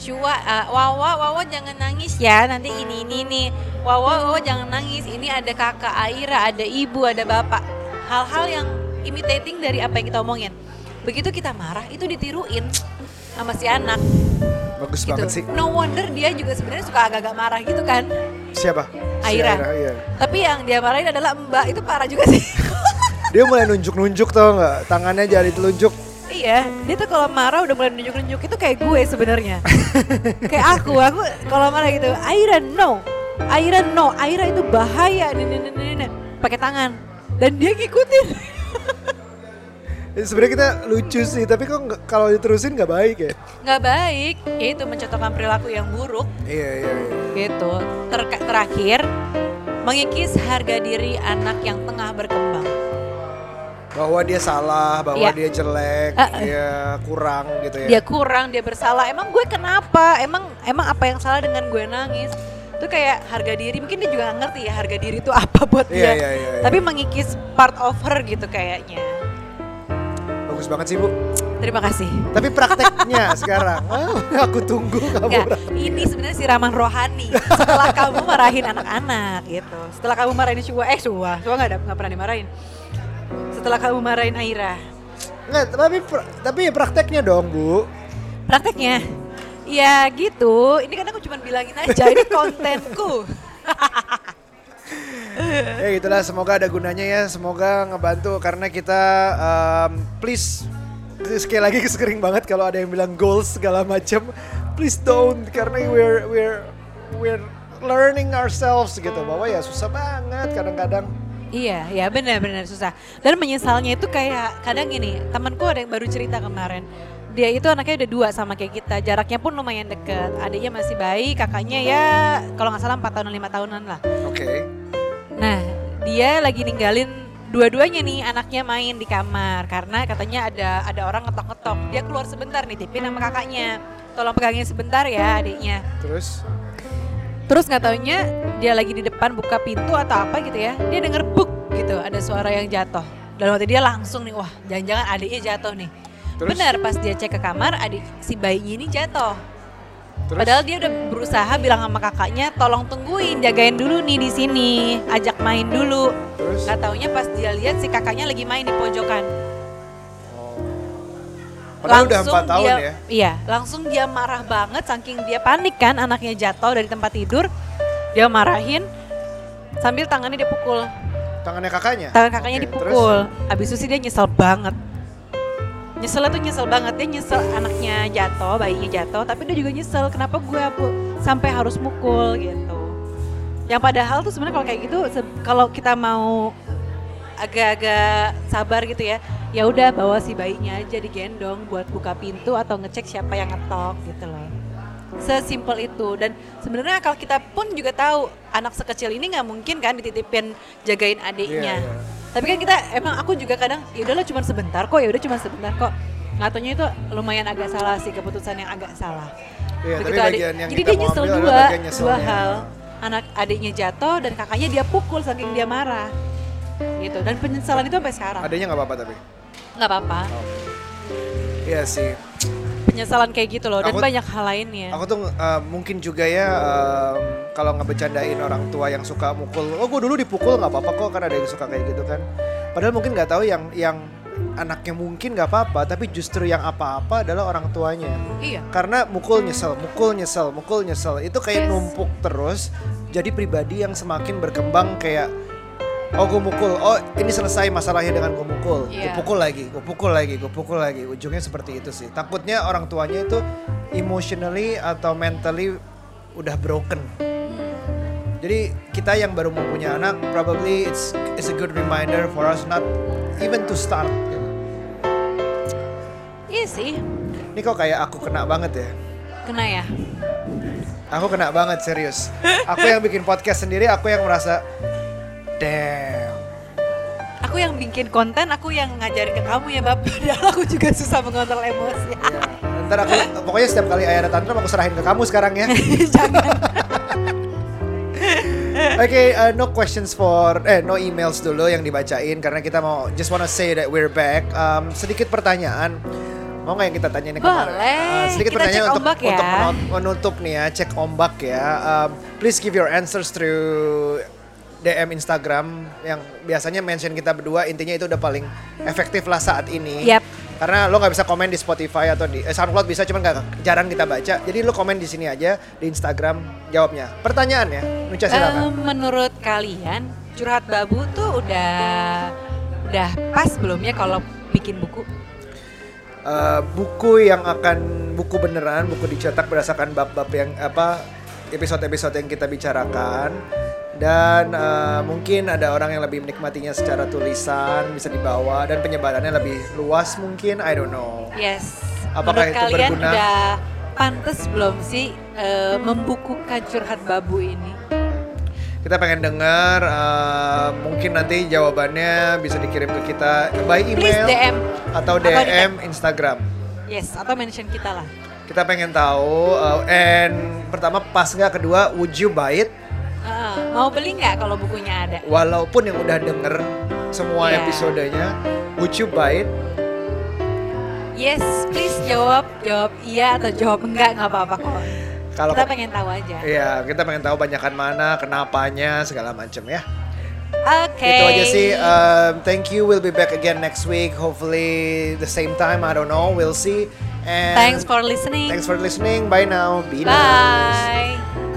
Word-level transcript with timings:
Shua, 0.02 0.34
uh, 0.34 0.66
Wawa, 0.66 1.14
Wawa 1.14 1.46
jangan 1.46 1.78
nangis 1.78 2.18
ya, 2.18 2.50
nanti 2.50 2.74
ini 2.74 3.06
ini 3.06 3.22
ini. 3.22 3.42
Wawa, 3.86 4.26
Wawa 4.26 4.42
jangan 4.42 4.66
nangis. 4.66 5.06
Ini 5.06 5.30
ada 5.30 5.54
kakak 5.54 5.94
Aira, 5.94 6.50
ada 6.50 6.66
ibu, 6.66 7.06
ada 7.06 7.22
bapak. 7.22 7.62
Hal-hal 8.10 8.44
yang 8.50 8.66
imitating 9.06 9.62
dari 9.62 9.78
apa 9.78 10.02
yang 10.02 10.10
kita 10.10 10.18
omongin. 10.18 10.50
Begitu 11.06 11.30
kita 11.30 11.54
marah, 11.54 11.86
itu 11.86 12.02
ditiruin 12.10 12.66
sama 13.38 13.54
si 13.54 13.70
anak 13.70 14.02
Bagus 14.82 15.06
gitu. 15.06 15.14
banget 15.14 15.30
sih. 15.30 15.42
No 15.54 15.70
wonder 15.70 16.10
dia 16.10 16.34
juga 16.34 16.58
sebenarnya 16.58 16.84
suka 16.90 17.00
agak-agak 17.06 17.34
marah 17.38 17.60
gitu 17.62 17.82
kan. 17.86 18.02
Siapa? 18.58 18.90
Si 19.22 19.38
Aira. 19.38 19.54
iya. 19.70 19.94
Tapi 20.18 20.42
yang 20.42 20.66
dia 20.66 20.82
marahin 20.82 21.14
adalah 21.14 21.30
Mbak 21.38 21.64
itu 21.70 21.80
parah 21.86 22.10
juga 22.10 22.26
sih. 22.26 22.42
Dia 23.32 23.48
mulai 23.48 23.64
nunjuk-nunjuk 23.64 24.28
tau 24.28 24.60
nggak? 24.60 24.92
Tangannya 24.92 25.24
jadi 25.24 25.48
telunjuk. 25.56 26.11
Iya, 26.32 26.64
dia 26.88 26.94
tuh 26.96 27.06
kalau 27.06 27.28
marah 27.28 27.62
udah 27.62 27.76
mulai 27.76 27.92
nunjuk-nunjuk 27.92 28.40
itu 28.48 28.56
kayak 28.56 28.80
gue 28.80 29.00
sebenarnya. 29.04 29.60
kayak 30.50 30.66
aku, 30.80 30.96
aku 30.96 31.20
kalau 31.46 31.68
marah 31.68 31.92
gitu, 31.92 32.08
Aira 32.24 32.58
no, 32.58 33.04
Aira 33.52 33.84
no, 33.84 34.16
Aira 34.16 34.48
itu 34.48 34.64
bahaya, 34.66 35.30
pakai 36.40 36.58
tangan. 36.58 36.90
Dan 37.36 37.60
dia 37.60 37.76
ngikutin. 37.76 38.26
Ya, 40.12 40.28
Sebenarnya 40.28 40.52
kita 40.52 40.68
lucu 40.92 41.20
sih, 41.24 41.48
tapi 41.48 41.64
kok 41.64 41.88
kalau 42.04 42.28
diterusin 42.28 42.76
nggak 42.76 42.90
baik 42.92 43.16
ya? 43.16 43.32
nggak 43.64 43.80
baik, 43.80 44.36
itu 44.60 44.84
mencontohkan 44.84 45.32
perilaku 45.32 45.72
yang 45.72 45.88
buruk 45.88 46.28
Iya 46.44 46.84
iya 46.84 46.92
iya. 46.92 47.16
gitu. 47.32 47.72
Ter- 48.12 48.44
terakhir, 48.44 49.00
mengikis 49.88 50.36
harga 50.44 50.84
diri 50.84 51.16
anak 51.16 51.64
yang 51.64 51.80
tengah 51.88 52.12
berkembang. 52.12 52.71
Bahwa 53.92 54.24
dia 54.24 54.40
salah, 54.40 55.04
bahwa 55.04 55.20
Iya. 55.20 55.36
dia 55.36 55.48
jelek, 55.52 56.12
Uh, 56.16 56.24
uh. 56.24 56.30
dia 56.40 56.66
kurang 57.04 57.44
gitu 57.60 57.76
ya. 57.76 57.88
dia 57.88 58.00
kurang, 58.00 58.44
dia 58.48 58.62
bersalah. 58.64 59.04
Emang 59.04 59.28
gue 59.28 59.44
kenapa? 59.44 60.16
Emang 60.18 60.48
emang 60.64 60.88
apa 60.88 61.04
yang 61.04 61.20
salah 61.20 61.44
dengan 61.44 61.68
gue 61.68 61.84
nangis? 61.84 62.32
Itu 62.72 62.88
kayak 62.88 63.28
harga 63.28 63.52
diri. 63.52 63.76
Mungkin 63.78 64.00
dia 64.00 64.08
juga 64.08 64.32
ngerti 64.32 64.64
ya 64.64 64.72
harga 64.72 64.96
diri 64.96 65.20
itu 65.20 65.28
apa 65.44 65.68
buat 65.68 65.92
Iya, 65.92 65.92
dia. 65.92 66.12
iya, 66.16 66.30
iya, 66.32 66.50
iya. 66.56 66.62
Tapi 66.64 66.78
mengikis 66.80 67.36
part 67.52 67.76
of 67.78 67.94
her 68.00 68.16
gitu 68.24 68.48
kayaknya. 68.48 69.04
Bagus 70.48 70.66
banget 70.66 70.86
sih 70.88 70.96
bu. 70.96 71.12
Terima 71.60 71.78
kasih. 71.78 72.08
Tapi 72.32 72.48
prakteknya 72.50 73.24
sekarang, 73.44 73.86
oh, 73.86 74.18
aku 74.34 74.58
tunggu 74.64 74.98
kamu. 74.98 75.30
Enggak, 75.30 75.46
ini 75.70 76.02
sebenarnya 76.02 76.34
siraman 76.34 76.72
rohani. 76.72 77.28
Setelah 77.30 77.92
kamu 77.92 78.18
marahin 78.24 78.64
anak-anak 78.66 79.46
gitu. 79.46 79.78
Setelah 79.94 80.16
kamu 80.16 80.32
marahin 80.32 80.58
Shua, 80.58 80.88
eh 80.88 80.98
nggak 80.98 81.68
ada 81.70 81.76
nggak 81.78 81.94
pernah 81.94 82.10
dimarahin. 82.10 82.48
Setelah 83.54 83.78
kamu 83.78 83.98
marahin 84.02 84.36
Aira, 84.36 84.74
Nggak, 85.50 85.64
tapi 85.74 85.98
tapi 86.42 86.60
ya 86.66 86.72
prakteknya 86.72 87.20
dong 87.20 87.52
bu. 87.52 87.84
prakteknya. 88.48 89.04
Ya 89.62 90.10
gitu, 90.10 90.82
ini 90.82 90.94
kan 90.98 91.06
aku 91.06 91.22
cuma 91.22 91.38
bilangin 91.38 91.76
aja, 91.78 92.10
ini 92.10 92.26
kontenku. 92.26 93.22
ya 95.82 95.88
itulah 95.96 96.20
semoga 96.20 96.60
ada 96.60 96.68
gunanya 96.68 97.06
ya. 97.06 97.20
Semoga 97.30 97.88
ngebantu 97.88 98.36
karena 98.42 98.66
kita 98.68 99.02
um, 99.38 99.92
please 100.18 100.66
sekali 101.22 101.62
lagi 101.62 101.78
sering 101.86 102.18
banget 102.18 102.44
kalau 102.44 102.66
ada 102.66 102.82
yang 102.82 102.90
bilang 102.90 103.14
goals 103.14 103.54
segala 103.54 103.86
macam 103.86 104.34
please 104.74 104.98
don't 104.98 105.46
karena 105.54 105.86
we're 105.86 106.26
we're 106.26 106.58
we're 107.16 107.42
learning 107.80 108.34
ourselves 108.34 108.98
gitu. 108.98 109.20
Bahwa 109.24 109.46
ya 109.46 109.62
susah 109.62 109.88
banget 109.88 110.58
kadang-kadang 110.58 111.06
Iya, 111.52 111.84
ya 111.92 112.08
benar-benar 112.08 112.64
susah. 112.64 112.96
Dan 113.20 113.36
menyesalnya 113.36 113.92
itu 113.92 114.08
kayak 114.08 114.64
kadang 114.64 114.88
gini, 114.88 115.20
temanku 115.28 115.68
ada 115.68 115.84
yang 115.84 115.92
baru 115.92 116.08
cerita 116.08 116.40
kemarin. 116.40 116.80
Dia 117.36 117.52
itu 117.52 117.68
anaknya 117.68 118.04
udah 118.04 118.08
dua 118.08 118.28
sama 118.32 118.56
kayak 118.56 118.80
kita, 118.80 119.04
jaraknya 119.04 119.36
pun 119.36 119.52
lumayan 119.52 119.88
deket. 119.88 120.32
Adiknya 120.40 120.72
masih 120.72 120.96
bayi, 120.96 121.36
kakaknya 121.36 121.80
ya 121.84 122.04
kalau 122.56 122.72
nggak 122.72 122.82
salah 122.82 122.96
4 122.96 123.04
tahunan 123.04 123.32
lima 123.32 123.48
tahunan 123.52 123.82
lah. 123.84 124.00
oke 124.24 124.32
okay. 124.32 124.64
Nah, 125.36 125.60
dia 126.08 126.40
lagi 126.40 126.64
ninggalin 126.64 127.08
dua-duanya 127.52 128.00
nih 128.00 128.24
anaknya 128.24 128.64
main 128.64 128.96
di 128.96 129.04
kamar 129.04 129.68
karena 129.68 130.08
katanya 130.08 130.48
ada 130.48 130.70
ada 130.88 131.02
orang 131.04 131.28
ngetok-ngetok. 131.28 131.78
Dia 131.92 132.00
keluar 132.04 132.24
sebentar 132.24 132.64
nih 132.64 132.80
tipin 132.80 133.04
sama 133.04 133.20
kakaknya. 133.20 133.76
Tolong 134.16 134.32
pegangin 134.36 134.64
sebentar 134.64 135.04
ya 135.04 135.40
adiknya. 135.40 135.84
terus 136.00 136.44
Terus 137.52 137.68
nggak 137.68 137.84
taunya 137.84 138.24
dia 138.64 138.72
lagi 138.72 138.96
di 138.96 139.04
depan 139.04 139.36
buka 139.36 139.60
pintu 139.60 139.92
atau 139.92 140.24
apa 140.24 140.40
gitu 140.40 140.56
ya. 140.56 140.72
Dia 140.88 141.04
denger 141.04 141.20
buk 141.36 141.68
gitu, 141.76 142.00
ada 142.00 142.16
suara 142.16 142.48
yang 142.48 142.64
jatuh. 142.64 143.04
Dalam 143.36 143.60
hati 143.60 143.68
dia 143.68 143.84
langsung 143.84 144.24
nih, 144.24 144.32
wah 144.32 144.48
jangan-jangan 144.72 145.04
adiknya 145.12 145.40
jatuh 145.52 145.76
nih. 145.76 145.92
Terus? 146.40 146.48
Benar 146.48 146.80
pas 146.80 146.96
dia 146.96 147.12
cek 147.12 147.36
ke 147.36 147.40
kamar, 147.44 147.76
adik 147.76 148.00
si 148.24 148.40
bayinya 148.40 148.72
ini 148.80 148.86
jatuh. 148.88 149.36
terus 150.32 150.38
Padahal 150.40 150.64
dia 150.64 150.80
udah 150.80 150.92
berusaha 151.12 151.52
bilang 151.60 151.84
sama 151.84 152.00
kakaknya, 152.00 152.56
tolong 152.56 152.88
tungguin, 152.88 153.44
jagain 153.44 153.76
dulu 153.76 154.00
nih 154.00 154.16
di 154.16 154.30
sini, 154.32 154.70
ajak 155.12 155.36
main 155.44 155.68
dulu. 155.68 156.08
terus 156.40 156.64
Gak 156.64 156.80
taunya 156.80 157.12
pas 157.12 157.28
dia 157.36 157.52
lihat 157.52 157.76
si 157.84 157.92
kakaknya 157.92 158.32
lagi 158.32 158.48
main 158.48 158.64
di 158.64 158.72
pojokan. 158.80 159.51
Padahal 161.82 162.04
udah 162.06 162.20
empat 162.22 162.44
tahun 162.46 162.62
dia, 162.62 162.76
ya 162.78 162.92
Iya, 163.10 163.32
langsung 163.44 163.82
dia 163.84 164.04
marah 164.06 164.42
banget 164.42 164.82
saking 164.86 165.18
dia 165.26 165.38
panik 165.38 165.74
kan 165.76 165.98
anaknya 165.98 166.32
jatuh 166.32 166.72
dari 166.72 166.86
tempat 166.86 167.10
tidur. 167.10 167.50
Dia 168.12 168.28
marahin 168.28 168.86
sambil 169.78 170.06
tangannya 170.06 170.38
dipukul. 170.38 170.84
tangannya 171.42 171.68
kakaknya 171.68 172.08
Tangan 172.14 172.30
kakaknya 172.30 172.58
Oke, 172.60 172.66
dipukul. 172.70 173.16
Habis 173.50 173.66
itu 173.68 173.76
sih 173.76 173.88
dia 173.88 173.98
nyesel 173.98 174.30
banget. 174.30 174.76
Nyeselnya 175.98 176.30
tuh 176.30 176.40
nyesel 176.40 176.66
banget. 176.66 176.92
Dia 176.94 177.08
nyesel 177.08 177.40
anaknya 177.52 177.96
jatuh, 178.08 178.54
bayinya 178.56 178.88
jatuh. 178.92 179.22
Tapi 179.26 179.42
dia 179.46 179.56
juga 179.58 179.70
nyesel 179.72 180.06
kenapa 180.06 180.38
gue 180.38 180.62
pu- 180.78 180.94
sampai 181.18 181.50
harus 181.50 181.74
mukul 181.76 182.38
gitu. 182.38 182.78
Yang 183.66 183.80
padahal 183.80 184.18
tuh 184.20 184.30
sebenarnya 184.30 184.54
kalau 184.54 184.66
kayak 184.66 184.80
gitu, 184.86 184.98
kalau 185.40 185.66
kita 185.66 185.94
mau 185.94 186.50
agak-agak 187.38 188.38
sabar 188.46 188.84
gitu 188.84 189.02
ya, 189.02 189.18
ya 189.52 189.68
udah 189.68 189.92
bawa 189.92 190.16
si 190.18 190.32
bayinya 190.32 190.80
aja 190.80 190.96
digendong 190.96 191.68
buat 191.68 191.84
buka 191.92 192.16
pintu 192.16 192.56
atau 192.56 192.80
ngecek 192.80 193.04
siapa 193.04 193.36
yang 193.36 193.52
ngetok 193.52 193.96
gitu 194.08 194.24
loh. 194.26 194.48
Sesimpel 195.20 195.92
itu 195.92 196.08
dan 196.16 196.32
sebenarnya 196.64 197.04
kalau 197.04 197.20
kita 197.20 197.36
pun 197.52 197.68
juga 197.76 197.92
tahu 197.92 198.32
anak 198.48 198.72
sekecil 198.72 199.12
ini 199.12 199.28
nggak 199.28 199.44
mungkin 199.44 199.76
kan 199.78 199.92
dititipin 200.00 200.56
jagain 200.88 201.20
adiknya. 201.20 201.76
Iya, 201.78 201.84
iya. 201.84 202.30
Tapi 202.32 202.44
kan 202.48 202.56
kita 202.56 202.76
emang 202.96 203.20
aku 203.20 203.36
juga 203.36 203.60
kadang 203.60 203.84
ya 203.92 204.08
udahlah 204.08 204.24
cuma 204.24 204.40
sebentar 204.40 204.88
kok, 204.88 204.96
ya 205.04 205.12
udah 205.12 205.20
cuma 205.20 205.36
sebentar 205.36 205.72
kok. 205.76 205.92
Ngatonya 206.40 206.70
itu 206.72 206.86
lumayan 207.12 207.44
agak 207.44 207.68
salah 207.68 208.00
sih 208.00 208.08
keputusan 208.08 208.56
yang 208.56 208.72
agak 208.72 208.96
salah. 208.96 209.28
Tapi 209.84 210.00
Begitu 210.00 210.16
adik- 210.16 210.40
bagian 210.40 210.54
yang 210.56 210.68
jadi 210.72 210.82
dia 210.82 210.96
nyesel 210.96 211.24
dua, 211.28 211.60
dua 211.76 212.16
hal. 212.16 212.50
Anak 213.02 213.24
adiknya 213.36 213.72
jatuh 213.74 214.16
dan 214.24 214.32
kakaknya 214.32 214.80
dia 214.80 214.84
pukul 214.88 215.20
saking 215.20 215.52
dia 215.52 215.68
marah. 215.68 216.08
Gitu. 217.04 217.20
Dan 217.20 217.36
penyesalan 217.36 217.84
itu 217.84 218.00
sampai 218.00 218.14
sekarang. 218.16 218.42
adanya 218.48 218.64
nggak 218.72 218.80
apa-apa 218.80 218.96
tapi 219.04 219.14
nggak 219.74 219.88
apa-apa. 219.88 220.20
iya 221.64 221.82
sih 221.82 222.12
Penyesalan 222.82 223.32
kayak 223.32 223.48
gitu 223.56 223.66
loh 223.72 223.80
dan 223.80 223.94
Aku- 223.94 224.04
banyak 224.04 224.20
hal 224.20 224.44
lainnya. 224.44 224.88
Aku 224.92 225.08
tuh 225.08 225.24
uh, 225.24 225.60
mungkin 225.64 226.02
juga 226.02 226.28
ya 226.28 226.44
um, 226.60 227.16
kalau 227.56 227.72
ngebecandain 227.78 228.36
orang 228.36 228.68
tua 228.68 228.92
yang 228.92 229.00
suka 229.00 229.32
mukul, 229.32 229.64
oh 229.80 229.86
gue 229.88 230.00
dulu 230.02 230.12
dipukul 230.18 230.60
nggak 230.60 230.68
apa-apa 230.68 230.90
kok 231.00 231.08
kan 231.14 231.22
ada 231.24 231.32
yang 231.32 231.48
suka 231.48 231.70
kayak 231.70 231.88
gitu 231.88 232.04
kan. 232.04 232.20
Padahal 232.76 232.92
mungkin 232.92 233.16
nggak 233.16 233.30
tahu 233.32 233.48
yang 233.48 233.70
yang 233.72 233.96
anaknya 234.60 234.92
mungkin 234.92 235.32
nggak 235.32 235.48
apa-apa, 235.48 235.88
tapi 235.88 236.10
justru 236.12 236.44
yang 236.44 236.60
apa-apa 236.60 237.24
adalah 237.24 237.48
orang 237.48 237.72
tuanya. 237.72 238.12
Iya. 238.44 238.60
Karena 238.68 239.08
mukul 239.08 239.40
nyesel, 239.40 239.72
mukul 239.78 240.12
nyesel, 240.12 240.52
mukul 240.52 240.84
nyesel 240.84 241.22
itu 241.24 241.38
kayak 241.40 241.64
Yes. 241.64 241.70
numpuk 241.72 242.10
terus. 242.20 242.68
Jadi 243.08 243.32
pribadi 243.32 243.80
yang 243.86 243.96
semakin 243.96 244.36
berkembang 244.36 245.00
kayak 245.00 245.32
Oh 246.12 246.28
gue 246.28 246.36
mukul, 246.36 246.76
oh 246.76 247.00
ini 247.16 247.32
selesai 247.32 247.72
masalahnya 247.72 248.12
dengan 248.12 248.36
gue 248.36 248.44
mukul 248.44 248.84
Gue 248.84 249.00
Iya. 249.00 249.16
pukul 249.16 249.40
lagi, 249.40 249.72
gue 249.72 249.80
pukul 249.80 250.12
lagi, 250.12 250.36
gue 250.36 250.50
pukul 250.52 250.76
lagi 250.76 251.08
Ujungnya 251.08 251.40
seperti 251.40 251.80
itu 251.80 251.88
sih 251.88 252.12
Takutnya 252.12 252.68
orang 252.68 252.84
tuanya 252.84 253.24
itu 253.24 253.40
emotionally 253.90 254.76
atau 254.76 255.16
mentally 255.16 255.72
udah 256.36 256.52
broken 256.60 257.00
Jadi 258.44 258.76
kita 258.92 259.16
yang 259.16 259.32
baru 259.32 259.56
mau 259.56 259.64
punya 259.64 259.96
anak 259.96 260.20
Probably 260.36 260.84
it's, 260.84 261.16
it's 261.40 261.48
a 261.48 261.56
good 261.56 261.72
reminder 261.72 262.28
for 262.36 262.44
us 262.44 262.68
not 262.68 262.84
even 263.40 263.64
to 263.64 263.72
start. 263.72 264.04
Iya 266.46 266.68
sih. 266.68 267.00
Ini 267.56 267.60
kok 267.64 267.80
kayak 267.80 268.04
aku 268.04 268.28
kena 268.28 268.44
banget 268.44 268.84
ya 268.84 268.88
Kena 269.48 269.64
ya. 269.64 269.84
Aku 271.08 271.32
kena 271.32 271.48
banget 271.48 271.80
serius 271.80 272.28
Aku 272.68 272.84
yang 272.84 273.00
bikin 273.00 273.24
podcast 273.24 273.64
sendiri, 273.64 273.88
aku 273.88 274.12
yang 274.12 274.20
merasa 274.20 274.60
Damn 275.62 276.34
Aku 277.42 277.60
yang 277.60 277.76
bikin 277.76 278.08
konten, 278.08 278.48
aku 278.48 278.72
yang 278.72 278.88
ngajarin 278.96 279.36
ke 279.36 279.44
kamu 279.44 279.76
ya 279.76 279.82
Bapak. 279.84 280.08
Padahal 280.24 280.56
aku 280.56 280.64
juga 280.64 280.88
susah 280.88 281.20
mengontrol 281.20 281.60
emosi. 281.60 282.16
Ya, 282.16 282.40
ntar 282.88 283.04
aku 283.04 283.12
pokoknya 283.44 283.68
setiap 283.68 283.92
kali 283.92 284.08
ayah 284.08 284.24
ada 284.24 284.32
tantrum 284.32 284.56
aku 284.56 284.72
serahin 284.72 284.96
ke 284.96 285.04
kamu 285.04 285.20
sekarang 285.28 285.52
ya. 285.52 285.68
Jangan. 286.16 286.48
Oke, 289.04 289.36
uh, 289.36 289.52
no 289.52 289.68
questions 289.68 290.16
for 290.16 290.64
eh 290.64 290.80
no 290.80 290.96
emails 290.96 291.44
dulu 291.44 291.68
yang 291.68 291.84
dibacain 291.84 292.40
karena 292.40 292.64
kita 292.64 292.80
mau 292.80 293.12
just 293.20 293.28
wanna 293.28 293.44
say 293.44 293.76
that 293.76 293.84
we're 293.84 294.08
back. 294.08 294.48
Um, 294.56 294.88
sedikit 294.96 295.28
pertanyaan. 295.28 296.00
Mau 296.64 296.72
nggak 296.72 296.86
yang 296.88 296.96
kita 297.04 297.08
tanyain 297.12 297.34
yang 297.36 297.44
kemarin? 297.44 297.68
Boleh. 297.68 298.00
Uh, 298.00 298.26
sedikit 298.32 298.52
Kita 298.54 298.58
pertanyaan 298.64 298.88
untuk 298.96 299.18
ya. 299.20 299.28
untuk 299.28 299.44
menut- 299.44 299.88
menutup 299.92 300.34
nih 300.40 300.52
ya, 300.56 300.64
cek 300.72 300.90
ombak 300.96 301.34
ya. 301.42 301.64
Um, 301.84 302.16
please 302.40 302.56
give 302.64 302.72
your 302.72 302.88
answers 302.88 303.28
through 303.28 304.24
DM 304.82 305.14
Instagram 305.14 305.86
yang 306.02 306.18
biasanya 306.42 306.82
mention 306.82 307.14
kita 307.14 307.30
berdua 307.32 307.70
intinya 307.70 307.94
itu 307.94 308.10
udah 308.10 308.18
paling 308.18 308.44
efektif 308.82 309.24
lah 309.30 309.38
saat 309.38 309.70
ini. 309.70 310.02
Yap. 310.04 310.22
Karena 310.62 310.86
lo 310.86 311.02
nggak 311.02 311.14
bisa 311.14 311.26
komen 311.26 311.50
di 311.50 311.58
Spotify 311.58 312.14
atau 312.14 312.30
di 312.30 312.38
eh, 312.42 312.54
SoundCloud 312.54 312.86
bisa 312.86 313.02
cuman 313.02 313.18
nggak 313.22 313.66
jarang 313.66 313.90
kita 313.90 314.06
baca. 314.06 314.34
Jadi 314.42 314.58
lo 314.62 314.70
komen 314.70 314.98
di 314.98 315.06
sini 315.10 315.26
aja 315.26 315.58
di 315.58 315.90
Instagram 315.90 316.68
jawabnya. 316.70 317.10
Pertanyaan 317.22 317.68
ya, 317.70 317.82
Nucha 318.10 318.26
silakan. 318.30 318.70
Eh, 318.70 318.70
menurut 318.86 319.32
kalian 319.42 320.06
curhat 320.38 320.62
babu 320.70 321.02
tuh 321.18 321.42
udah 321.42 321.74
udah 322.90 323.10
pas 323.34 323.50
belum 323.58 323.80
ya 323.82 323.94
kalau 323.94 324.22
bikin 324.54 324.78
buku? 324.78 325.02
Eh, 326.22 326.60
buku 326.78 327.26
yang 327.26 327.42
akan 327.42 327.78
buku 328.14 328.38
beneran, 328.38 328.86
buku 328.86 329.10
dicetak 329.10 329.50
berdasarkan 329.50 329.90
bab-bab 329.90 330.30
yang 330.30 330.54
apa 330.62 331.02
episode-episode 331.50 332.14
yang 332.14 332.30
kita 332.30 332.46
bicarakan 332.46 333.34
dan 334.00 334.56
eh, 334.56 335.00
mungkin 335.04 335.52
ada 335.52 335.76
orang 335.76 335.96
yang 335.96 336.02
lebih 336.04 336.24
menikmatinya 336.24 336.72
secara 336.72 337.04
tulisan 337.08 337.92
bisa 337.92 338.08
dibawa 338.08 338.64
dan 338.64 338.80
penyebarannya 338.80 339.36
lebih 339.36 339.58
luas 339.76 340.16
mungkin 340.16 340.64
I 340.64 340.72
don't 340.72 340.88
know. 340.88 341.28
Yes. 341.36 341.80
Apakah 342.12 342.48
menurut 342.48 342.52
itu 342.52 342.64
kalian 342.72 342.90
berguna? 342.92 343.10
udah 343.12 343.44
pantas 343.92 344.38
belum 344.48 344.76
sih 344.80 345.12
eh, 345.36 345.76
membukukan 345.76 346.60
curhat 346.68 347.00
babu 347.04 347.44
ini? 347.44 347.72
Kita 348.82 348.98
pengen 348.98 349.20
dengar 349.20 349.84
eh, 349.84 350.68
mungkin 350.80 351.10
nanti 351.12 351.46
jawabannya 351.52 352.40
bisa 352.40 352.56
dikirim 352.56 352.88
ke 352.88 353.12
kita 353.12 353.52
by 353.68 353.84
Please 353.84 354.16
email 354.16 354.26
DM 354.28 354.56
atau 354.96 355.14
Atau 355.20 355.24
di 355.24 355.30
DM 355.30 355.72
Instagram. 355.84 356.38
Yes, 356.88 357.16
atau 357.16 357.32
mention 357.32 357.68
kita 357.68 358.02
lah. 358.02 358.06
Kita 358.44 358.68
pengen 358.68 358.92
tahu 358.92 359.56
uh, 359.56 359.80
and 359.88 360.34
pertama 360.68 361.00
pas 361.14 361.30
nggak 361.30 361.56
kedua 361.56 361.94
would 361.96 362.12
you 362.18 362.28
buy 362.28 362.52
it 362.52 362.68
Mau 363.70 363.88
beli 363.88 364.14
nggak 364.14 364.34
kalau 364.36 364.54
bukunya 364.54 364.94
ada? 365.04 365.18
walaupun 365.24 365.82
yang 365.84 365.96
udah 365.96 366.18
denger 366.18 366.54
semua 367.08 367.48
Iya. 367.48 367.62
episodenya 367.62 368.26
would 368.76 368.92
you 368.94 369.06
buy 369.06 369.42
it 369.42 369.48
Yes, 371.12 371.44
please 371.70 371.94
jawab, 372.04 372.42
jawab 372.60 372.90
iya 373.04 373.36
atau 373.36 373.52
jawab 373.52 373.84
enggak 373.84 374.16
nggak 374.16 374.26
apa-apa 374.26 374.56
kok. 374.58 374.74
kalau 375.32 375.52
Kita 375.54 375.64
pengen 375.64 375.88
tahu 375.88 376.08
aja. 376.08 376.36
Iya, 376.42 376.68
kita 376.82 377.00
pengen 377.04 377.22
tahu 377.22 377.36
banyakan 377.36 377.72
mana, 377.72 378.08
kenapanya, 378.16 379.04
segala 379.04 379.30
macam 379.30 379.62
ya. 379.64 379.80
Oke. 380.52 381.06
Itu 381.06 381.24
aja 381.24 381.44
sih. 381.46 381.68
Um, 381.72 382.32
thank 382.42 382.68
you. 382.68 382.84
We'll 382.84 383.00
be 383.00 383.08
back 383.08 383.30
again 383.30 383.60
next 383.60 383.84
week. 383.84 384.12
Hopefully 384.12 385.14
the 385.16 385.28
same 385.28 385.52
time. 385.56 385.84
I 385.84 385.92
don't 385.92 386.08
know. 386.08 386.32
We'll 386.32 386.56
see. 386.56 386.88
And 387.22 387.54
Thanks 387.54 387.84
for 387.84 388.02
listening. 388.02 388.50
thanks 388.50 388.66
for 388.66 388.74
listening. 388.76 389.28
Bye 389.28 389.46
now. 389.46 389.84
Be 389.88 390.02
nice. 390.02 390.10
Bye. 390.10 391.51